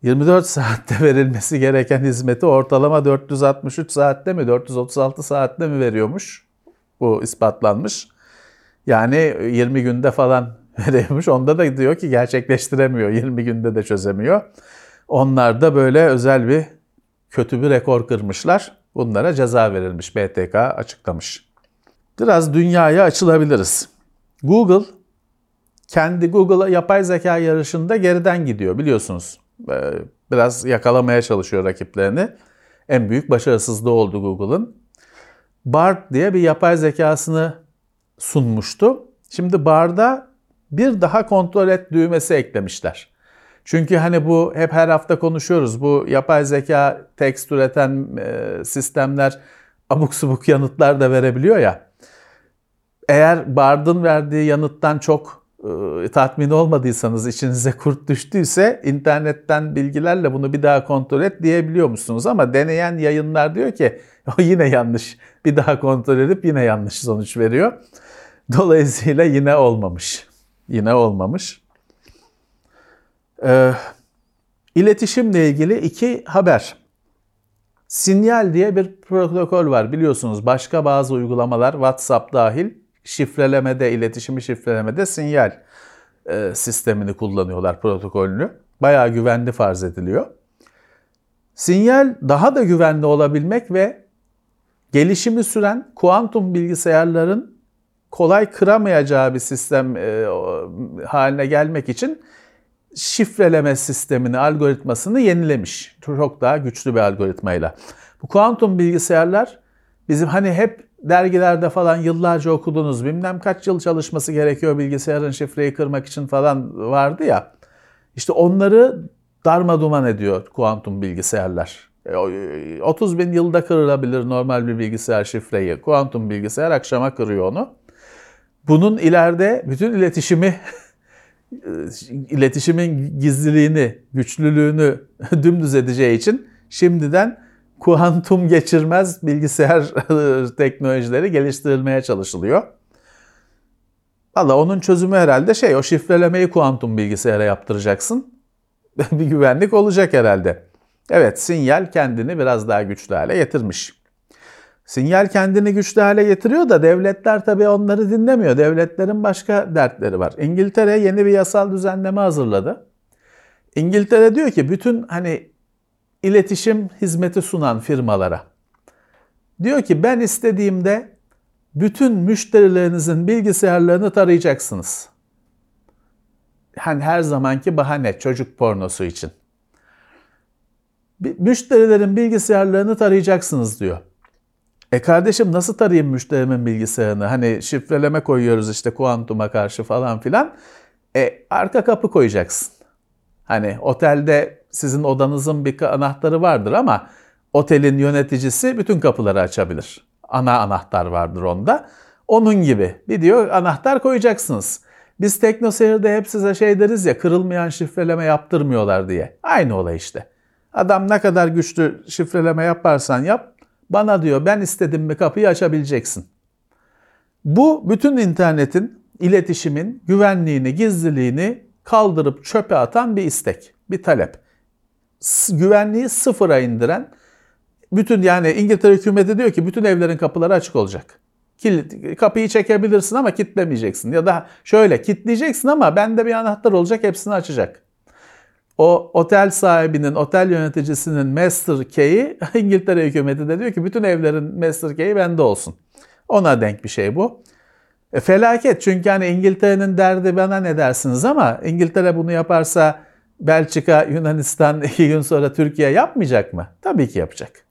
24 0.03 0.47
saatte 0.47 1.05
verilmesi 1.05 1.61
gereken 1.61 2.05
hizmeti 2.05 2.47
ortalama 2.47 3.05
463 3.05 3.91
saatte 3.91 4.33
mi 4.33 4.47
436 4.47 5.23
saatte 5.23 5.67
mi 5.67 5.81
veriyormuş? 5.81 6.47
Bu 7.01 7.23
ispatlanmış. 7.23 8.09
Yani 8.87 9.37
20 9.43 9.83
günde 9.83 10.11
falan 10.11 10.57
veriyormuş. 10.87 11.29
Onda 11.29 11.59
da 11.59 11.77
diyor 11.77 11.95
ki 11.95 12.09
gerçekleştiremiyor. 12.09 13.11
20 13.11 13.45
günde 13.45 13.75
de 13.75 13.83
çözemiyor. 13.83 14.43
Onlar 15.09 15.61
da 15.61 15.75
böyle 15.75 16.07
özel 16.07 16.49
bir 16.49 16.65
kötü 17.31 17.63
bir 17.63 17.71
rekor 17.71 18.09
kırmışlar. 18.09 18.77
Bunlara 18.95 19.35
ceza 19.35 19.73
verilmiş. 19.73 20.17
BTK 20.17 20.55
açıklamış. 20.55 21.49
Biraz 22.21 22.55
dünyaya 22.55 23.05
açılabiliriz. 23.05 23.94
Google 24.45 24.87
kendi 25.89 26.31
Google'a 26.31 26.69
yapay 26.69 27.05
zeka 27.05 27.39
yarışında 27.39 27.97
geriden 27.97 28.47
gidiyor 28.47 28.79
biliyorsunuz. 28.79 29.41
Ee, 29.71 29.93
Biraz 30.33 30.65
yakalamaya 30.65 31.23
çalışıyor 31.23 31.65
rakiplerini. 31.65 32.29
En 32.89 33.11
büyük 33.11 33.31
başarısızlığı 33.31 33.91
oldu 33.91 34.21
Google'ın. 34.21 34.77
Bard 35.65 36.13
diye 36.13 36.35
bir 36.35 36.41
yapay 36.41 36.77
zekasını 36.77 37.55
sunmuştu. 38.19 39.03
Şimdi 39.31 39.65
Bard'a 39.65 40.31
bir 40.73 41.01
daha 41.01 41.27
kontrol 41.27 41.69
et 41.69 41.93
düğmesi 41.93 42.35
eklemişler. 42.35 43.09
Çünkü 43.65 43.97
hani 43.97 44.27
bu 44.27 44.53
hep 44.57 44.73
her 44.73 44.89
hafta 44.89 45.19
konuşuyoruz. 45.19 45.81
Bu 45.81 46.05
yapay 46.09 46.45
zeka 46.45 47.07
tekst 47.17 47.53
üreten 47.53 48.09
e, 48.19 48.65
sistemler 48.65 49.39
abuk 49.91 50.15
subuk 50.15 50.49
yanıtlar 50.49 51.01
da 51.01 51.11
verebiliyor 51.11 51.59
ya. 51.59 51.87
Eğer 53.09 53.57
Bard'ın 53.57 54.03
verdiği 54.03 54.45
yanıttan 54.45 54.99
çok 54.99 55.45
e, 55.65 56.09
tatmin 56.09 56.51
olmadıysanız, 56.51 57.27
içinize 57.27 57.73
kurt 57.73 58.09
düştüyse 58.09 58.83
internetten 58.85 59.77
bilgilerle 59.77 60.33
bunu 60.33 60.53
bir 60.53 60.63
daha 60.63 60.85
kontrol 60.85 61.23
et 61.23 61.43
diyebiliyor 61.43 61.89
musunuz? 61.89 62.27
Ama 62.27 62.55
deneyen 62.55 62.99
yayınlar 62.99 63.55
diyor 63.55 63.73
ki 63.73 64.01
o 64.39 64.43
yine 64.43 64.69
yanlış. 64.69 65.19
Bir 65.45 65.57
daha 65.57 65.81
kontrol 65.81 66.19
edip 66.19 66.45
yine 66.45 66.63
yanlış 66.63 66.95
sonuç 66.95 67.37
veriyor. 67.37 67.73
Dolayısıyla 68.53 69.25
yine 69.25 69.57
olmamış. 69.57 70.27
Yine 70.69 70.95
olmamış. 70.95 71.63
Ee, 73.45 73.73
iletişimle 74.75 75.49
ilgili 75.49 75.79
iki 75.79 76.25
haber. 76.25 76.77
Sinyal 77.89 78.55
diye 78.55 78.77
bir 78.77 79.01
protokol 79.01 79.67
var 79.71 79.93
biliyorsunuz. 79.93 80.47
Başka 80.47 80.85
bazı 80.85 81.15
uygulamalar 81.15 81.73
WhatsApp 81.73 82.33
dahil 82.33 82.84
şifrelemede, 83.05 83.93
iletişimi 83.93 84.43
şifrelemede 84.43 85.07
sinyal 85.07 85.53
e, 86.27 86.53
sistemini 86.55 87.15
kullanıyorlar, 87.15 87.81
protokolünü. 87.81 88.51
Bayağı 88.81 89.09
güvenli 89.09 89.53
farz 89.53 89.85
ediliyor. 89.85 90.27
Sinyal 91.55 92.15
daha 92.29 92.55
da 92.55 92.63
güvenli 92.63 93.07
olabilmek 93.07 93.71
ve 93.73 94.05
gelişimi 94.93 95.45
süren 95.45 95.93
kuantum 95.97 96.55
bilgisayarların 96.55 97.55
kolay 98.11 98.51
kıramayacağı 98.51 99.35
bir 99.35 99.39
sistem 99.39 99.97
e, 99.97 100.27
haline 101.07 101.47
gelmek 101.47 101.89
için 101.89 102.23
şifreleme 102.97 103.77
sistemini, 103.77 104.39
algoritmasını 104.39 105.21
yenilemiş. 105.21 105.97
Çok 106.01 106.41
daha 106.41 106.57
güçlü 106.57 106.95
bir 106.95 107.01
algoritmayla. 107.01 107.75
Bu 108.23 108.27
kuantum 108.27 108.79
bilgisayarlar 108.79 109.59
bizim 110.09 110.29
hani 110.29 110.53
hep 110.53 110.87
dergilerde 111.09 111.71
falan 111.71 111.97
yıllarca 111.97 112.51
okudunuz 112.51 113.05
bilmem 113.05 113.39
kaç 113.39 113.67
yıl 113.67 113.81
çalışması 113.81 114.33
gerekiyor 114.33 114.79
bilgisayarın 114.79 115.31
şifreyi 115.31 115.75
kırmak 115.75 116.07
için 116.07 116.27
falan 116.27 116.79
vardı 116.91 117.25
ya. 117.25 117.53
İşte 118.17 118.33
onları 118.33 119.09
darma 119.45 119.81
duman 119.81 120.07
ediyor 120.07 120.47
kuantum 120.47 121.03
bilgisayarlar. 121.03 121.91
30 122.83 123.15
e, 123.15 123.19
bin 123.19 123.33
yılda 123.33 123.65
kırılabilir 123.65 124.29
normal 124.29 124.67
bir 124.67 124.79
bilgisayar 124.79 125.25
şifreyi. 125.25 125.81
Kuantum 125.81 126.31
bilgisayar 126.31 126.71
akşama 126.71 127.15
kırıyor 127.15 127.53
onu. 127.53 127.75
Bunun 128.69 128.99
ileride 128.99 129.65
bütün 129.67 129.93
iletişimi 129.93 130.55
iletişimin 132.31 133.21
gizliliğini, 133.21 133.99
güçlülüğünü 134.13 135.01
dümdüz 135.43 135.75
edeceği 135.75 136.19
için 136.19 136.47
şimdiden 136.71 137.44
kuantum 137.81 138.49
geçirmez 138.49 139.23
bilgisayar 139.23 139.83
teknolojileri 140.57 141.31
geliştirilmeye 141.31 142.03
çalışılıyor. 142.03 142.63
Valla 144.37 144.57
onun 144.57 144.81
çözümü 144.81 145.17
herhalde 145.17 145.55
şey 145.55 145.77
o 145.77 145.83
şifrelemeyi 145.83 146.51
kuantum 146.51 146.99
bilgisayara 146.99 147.45
yaptıracaksın. 147.45 148.35
bir 149.13 149.27
güvenlik 149.27 149.75
olacak 149.75 150.13
herhalde. 150.13 150.63
Evet 151.11 151.41
sinyal 151.41 151.91
kendini 151.91 152.39
biraz 152.39 152.69
daha 152.69 152.83
güçlü 152.83 153.15
hale 153.15 153.37
getirmiş. 153.37 154.05
Sinyal 154.87 155.27
kendini 155.27 155.73
güçlü 155.75 156.01
hale 156.01 156.25
getiriyor 156.25 156.69
da 156.69 156.83
devletler 156.83 157.45
tabii 157.45 157.69
onları 157.69 158.11
dinlemiyor. 158.11 158.59
Devletlerin 158.59 159.23
başka 159.23 159.75
dertleri 159.75 160.19
var. 160.19 160.35
İngiltere 160.39 160.99
yeni 160.99 161.27
bir 161.27 161.31
yasal 161.31 161.73
düzenleme 161.73 162.21
hazırladı. 162.21 162.87
İngiltere 163.77 164.35
diyor 164.35 164.51
ki 164.51 164.69
bütün 164.69 165.03
hani 165.03 165.51
iletişim 166.25 166.89
hizmeti 167.01 167.43
sunan 167.43 167.81
firmalara. 167.81 168.45
Diyor 169.63 169.83
ki 169.83 170.03
ben 170.03 170.21
istediğimde 170.21 171.15
bütün 171.75 172.13
müşterilerinizin 172.13 173.29
bilgisayarlarını 173.29 174.11
tarayacaksınız. 174.11 175.09
Hani 176.79 177.03
her 177.03 177.21
zamanki 177.21 177.77
bahane 177.77 178.19
çocuk 178.19 178.59
pornosu 178.59 179.05
için. 179.05 179.31
Müşterilerin 181.39 182.17
bilgisayarlarını 182.17 182.97
tarayacaksınız 182.97 183.81
diyor. 183.81 183.99
E 184.93 185.03
kardeşim 185.03 185.53
nasıl 185.53 185.75
tarayayım 185.75 186.07
müşterimin 186.07 186.67
bilgisayarını? 186.67 187.25
Hani 187.25 187.63
şifreleme 187.63 188.21
koyuyoruz 188.21 188.71
işte 188.71 188.91
kuantuma 188.91 189.51
karşı 189.51 189.83
falan 189.83 190.21
filan. 190.21 190.55
E 191.17 191.47
arka 191.51 191.85
kapı 191.85 192.11
koyacaksın. 192.11 192.73
Hani 193.45 193.79
otelde 193.81 194.64
sizin 194.75 195.05
odanızın 195.05 195.65
bir 195.65 195.95
anahtarı 195.95 196.43
vardır 196.43 196.73
ama 196.73 197.07
otelin 197.53 197.99
yöneticisi 197.99 198.79
bütün 198.79 199.01
kapıları 199.01 199.41
açabilir. 199.41 200.07
Ana 200.29 200.61
anahtar 200.61 201.07
vardır 201.07 201.43
onda. 201.43 201.89
Onun 202.29 202.55
gibi 202.55 202.97
bir 203.09 203.23
diyor 203.23 203.49
anahtar 203.49 204.03
koyacaksınız. 204.03 204.81
Biz 205.21 205.39
TeknoSeyir'de 205.39 206.17
hep 206.17 206.29
size 206.29 206.55
şey 206.55 206.81
deriz 206.81 207.07
ya 207.07 207.19
kırılmayan 207.19 207.69
şifreleme 207.69 208.25
yaptırmıyorlar 208.25 209.09
diye. 209.09 209.39
Aynı 209.43 209.77
olay 209.77 209.97
işte. 209.97 210.29
Adam 210.73 211.11
ne 211.11 211.21
kadar 211.21 211.49
güçlü 211.49 212.05
şifreleme 212.09 212.65
yaparsan 212.65 213.25
yap 213.25 213.55
bana 213.91 214.23
diyor 214.23 214.47
ben 214.47 214.61
istedim 214.61 215.03
mi 215.03 215.17
kapıyı 215.17 215.49
açabileceksin. 215.49 216.27
Bu 217.45 217.91
bütün 217.91 218.17
internetin, 218.17 219.05
iletişimin 219.21 220.03
güvenliğini, 220.07 220.75
gizliliğini 220.75 221.67
kaldırıp 221.85 222.45
çöpe 222.45 222.77
atan 222.77 223.17
bir 223.17 223.23
istek, 223.23 223.75
bir 223.91 224.03
talep. 224.03 224.44
Güvenliği 225.53 226.09
sıfıra 226.09 226.59
indiren, 226.59 227.09
bütün 227.93 228.23
yani 228.23 228.53
İngiltere 228.53 228.95
hükümeti 228.95 229.39
diyor 229.39 229.51
ki 229.51 229.67
bütün 229.67 229.85
evlerin 229.85 230.17
kapıları 230.17 230.55
açık 230.55 230.77
olacak. 230.77 231.21
Kilit, 231.59 232.17
kapıyı 232.17 232.49
çekebilirsin 232.49 233.17
ama 233.17 233.31
kitlemeyeceksin. 233.31 234.13
Ya 234.13 234.27
da 234.27 234.47
şöyle 234.65 235.03
kitleyeceksin 235.03 235.69
ama 235.69 235.97
bende 235.97 236.27
bir 236.27 236.33
anahtar 236.33 236.73
olacak 236.73 237.05
hepsini 237.05 237.35
açacak. 237.35 237.83
O 238.79 239.11
otel 239.15 239.51
sahibinin, 239.51 240.15
otel 240.15 240.51
yöneticisinin 240.51 241.27
master 241.27 241.89
key'i 241.89 242.39
İngiltere 242.55 243.07
hükümeti 243.07 243.49
de 243.49 243.59
diyor 243.59 243.73
ki 243.73 243.85
bütün 243.85 244.03
evlerin 244.03 244.59
master 244.59 244.97
key'i 244.97 245.17
bende 245.17 245.43
olsun. 245.43 245.75
Ona 246.29 246.61
denk 246.61 246.85
bir 246.85 246.89
şey 246.89 247.17
bu. 247.17 247.43
E, 248.13 248.21
felaket 248.21 248.83
çünkü 248.83 249.11
hani 249.11 249.27
İngiltere'nin 249.27 249.99
derdi 249.99 250.37
bana 250.37 250.61
ne 250.61 250.77
dersiniz 250.77 251.25
ama 251.25 251.61
İngiltere 251.65 252.17
bunu 252.17 252.33
yaparsa 252.33 253.01
Belçika, 253.41 254.03
Yunanistan 254.03 254.83
iki 254.83 255.09
gün 255.09 255.21
sonra 255.21 255.53
Türkiye 255.53 255.91
yapmayacak 255.91 256.53
mı? 256.53 256.69
Tabii 256.83 257.09
ki 257.09 257.19
yapacak. 257.19 257.65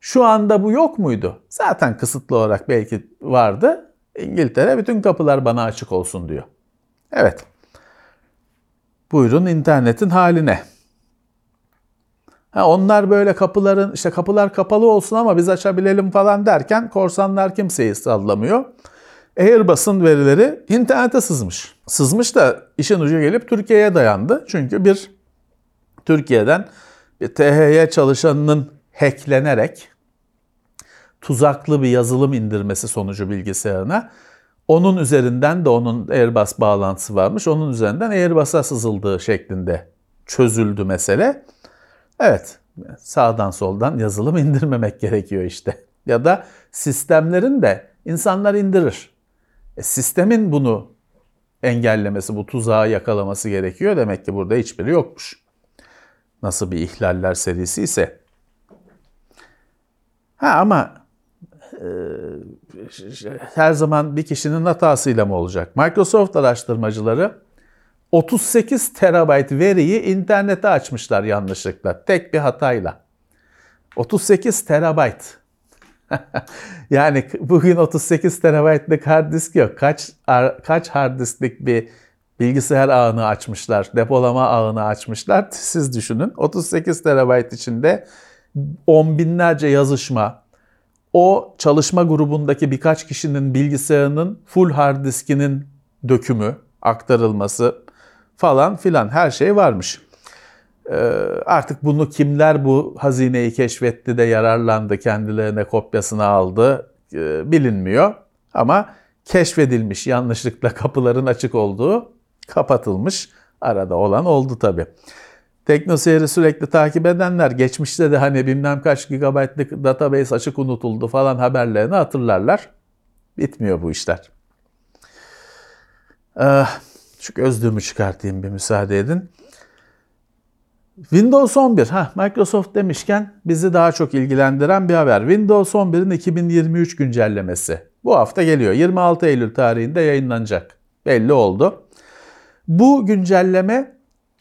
Şu 0.00 0.24
anda 0.24 0.62
bu 0.62 0.72
yok 0.72 0.98
muydu? 0.98 1.38
Zaten 1.48 1.96
kısıtlı 1.96 2.36
olarak 2.36 2.68
belki 2.68 3.06
vardı. 3.20 3.92
İngiltere 4.18 4.78
bütün 4.78 5.02
kapılar 5.02 5.44
bana 5.44 5.64
açık 5.64 5.92
olsun 5.92 6.28
diyor. 6.28 6.42
Evet. 7.12 7.44
Buyurun 9.12 9.46
internetin 9.46 10.10
haline. 10.10 10.62
Ha, 12.50 12.68
onlar 12.68 13.10
böyle 13.10 13.34
kapıların 13.34 13.92
işte 13.92 14.10
kapılar 14.10 14.54
kapalı 14.54 14.90
olsun 14.90 15.16
ama 15.16 15.36
biz 15.36 15.48
açabilelim 15.48 16.10
falan 16.10 16.46
derken 16.46 16.90
korsanlar 16.90 17.54
kimseyi 17.54 17.94
sallamıyor. 17.94 18.64
Airbus'un 19.38 20.04
verileri 20.04 20.64
internete 20.68 21.20
sızmış. 21.20 21.74
Sızmış 21.86 22.34
da 22.34 22.62
işin 22.78 23.00
ucu 23.00 23.20
gelip 23.20 23.48
Türkiye'ye 23.48 23.94
dayandı. 23.94 24.44
Çünkü 24.48 24.84
bir 24.84 25.10
Türkiye'den 26.06 26.68
bir 27.20 27.34
THY 27.34 27.90
çalışanının 27.90 28.72
hacklenerek 28.94 29.88
tuzaklı 31.20 31.82
bir 31.82 31.88
yazılım 31.88 32.32
indirmesi 32.32 32.88
sonucu 32.88 33.30
bilgisayarına 33.30 34.10
onun 34.68 34.96
üzerinden 34.96 35.64
de 35.64 35.68
onun 35.68 36.08
Airbus 36.08 36.58
bağlantısı 36.58 37.14
varmış. 37.14 37.48
Onun 37.48 37.72
üzerinden 37.72 38.10
Airbus'a 38.10 38.62
sızıldığı 38.62 39.20
şeklinde 39.20 39.88
çözüldü 40.26 40.84
mesele. 40.84 41.44
Evet, 42.20 42.58
sağdan 42.98 43.50
soldan 43.50 43.98
yazılım 43.98 44.36
indirmemek 44.38 45.00
gerekiyor 45.00 45.42
işte. 45.42 45.84
Ya 46.06 46.24
da 46.24 46.44
sistemlerin 46.72 47.62
de 47.62 47.86
insanlar 48.04 48.54
indirir. 48.54 49.10
E, 49.76 49.82
sistemin 49.82 50.52
bunu 50.52 50.92
engellemesi, 51.62 52.36
bu 52.36 52.46
tuzağı 52.46 52.90
yakalaması 52.90 53.48
gerekiyor. 53.48 53.96
Demek 53.96 54.24
ki 54.24 54.34
burada 54.34 54.54
hiçbiri 54.54 54.90
yokmuş. 54.90 55.42
Nasıl 56.42 56.70
bir 56.70 56.78
ihlaller 56.78 57.34
serisi 57.34 57.82
ise. 57.82 58.20
Ha 60.36 60.48
ama 60.48 61.02
her 63.54 63.72
zaman 63.72 64.16
bir 64.16 64.22
kişinin 64.22 64.64
hatasıyla 64.64 65.26
mı 65.26 65.34
olacak? 65.34 65.76
Microsoft 65.76 66.36
araştırmacıları 66.36 67.42
38 68.12 68.92
terabayt 68.92 69.52
veriyi 69.52 70.02
internete 70.02 70.68
açmışlar 70.68 71.24
yanlışlıkla. 71.24 72.04
Tek 72.04 72.34
bir 72.34 72.38
hatayla. 72.38 73.00
38 73.96 74.64
terabayt. 74.64 75.38
yani 76.90 77.28
bugün 77.40 77.76
38 77.76 78.40
terabaytlık 78.40 79.06
hard 79.06 79.32
disk 79.32 79.56
yok. 79.56 79.78
Kaç 79.78 80.10
kaç 80.64 80.88
hard 80.88 81.20
disklik 81.20 81.66
bir 81.66 81.88
bilgisayar 82.40 82.88
ağını 82.88 83.26
açmışlar, 83.26 83.90
depolama 83.96 84.48
ağını 84.48 84.84
açmışlar. 84.84 85.48
Siz 85.50 85.96
düşünün 85.96 86.32
38 86.36 87.02
terabayt 87.02 87.52
içinde 87.52 88.06
on 88.86 89.18
binlerce 89.18 89.66
yazışma, 89.66 90.42
o 91.12 91.54
çalışma 91.58 92.02
grubundaki 92.02 92.70
birkaç 92.70 93.06
kişinin 93.06 93.54
bilgisayarının 93.54 94.40
full 94.46 94.70
hard 94.70 95.04
diskinin 95.04 95.66
dökümü, 96.08 96.56
aktarılması 96.82 97.76
falan 98.36 98.76
filan 98.76 99.08
her 99.08 99.30
şey 99.30 99.56
varmış. 99.56 100.00
Ee, 100.90 100.94
artık 101.46 101.84
bunu 101.84 102.08
kimler 102.08 102.64
bu 102.64 102.94
hazineyi 102.98 103.52
keşfetti 103.52 104.18
de 104.18 104.22
yararlandı, 104.22 104.98
kendilerine 104.98 105.64
kopyasını 105.64 106.24
aldı 106.24 106.90
e, 107.14 107.52
bilinmiyor. 107.52 108.14
Ama 108.54 108.88
keşfedilmiş 109.24 110.06
yanlışlıkla 110.06 110.74
kapıların 110.74 111.26
açık 111.26 111.54
olduğu 111.54 112.12
kapatılmış. 112.48 113.28
Arada 113.60 113.94
olan 113.94 114.26
oldu 114.26 114.58
tabii. 114.58 114.86
Teknoseyir'i 115.66 116.28
sürekli 116.28 116.66
takip 116.66 117.06
edenler 117.06 117.50
geçmişte 117.50 118.12
de 118.12 118.16
hani 118.16 118.46
bilmem 118.46 118.82
kaç 118.82 119.08
gigabaytlık 119.08 119.84
database 119.84 120.34
açık 120.34 120.58
unutuldu 120.58 121.08
falan 121.08 121.36
haberlerini 121.36 121.94
hatırlarlar. 121.94 122.70
Bitmiyor 123.38 123.82
bu 123.82 123.90
işler. 123.90 124.30
Ee, 126.40 126.64
şu 127.20 127.34
gözlüğümü 127.34 127.80
çıkartayım 127.80 128.42
bir 128.42 128.48
müsaade 128.48 128.98
edin. 128.98 129.30
Windows 131.10 131.56
11, 131.56 131.86
ha 131.86 132.12
Microsoft 132.16 132.74
demişken 132.74 133.32
bizi 133.44 133.72
daha 133.72 133.92
çok 133.92 134.14
ilgilendiren 134.14 134.88
bir 134.88 134.94
haber. 134.94 135.20
Windows 135.20 135.74
11'in 135.74 136.10
2023 136.10 136.96
güncellemesi. 136.96 137.78
Bu 138.04 138.16
hafta 138.16 138.42
geliyor. 138.42 138.72
26 138.72 139.26
Eylül 139.26 139.54
tarihinde 139.54 140.00
yayınlanacak. 140.00 140.78
Belli 141.06 141.32
oldu. 141.32 141.82
Bu 142.68 143.06
güncelleme 143.06 143.92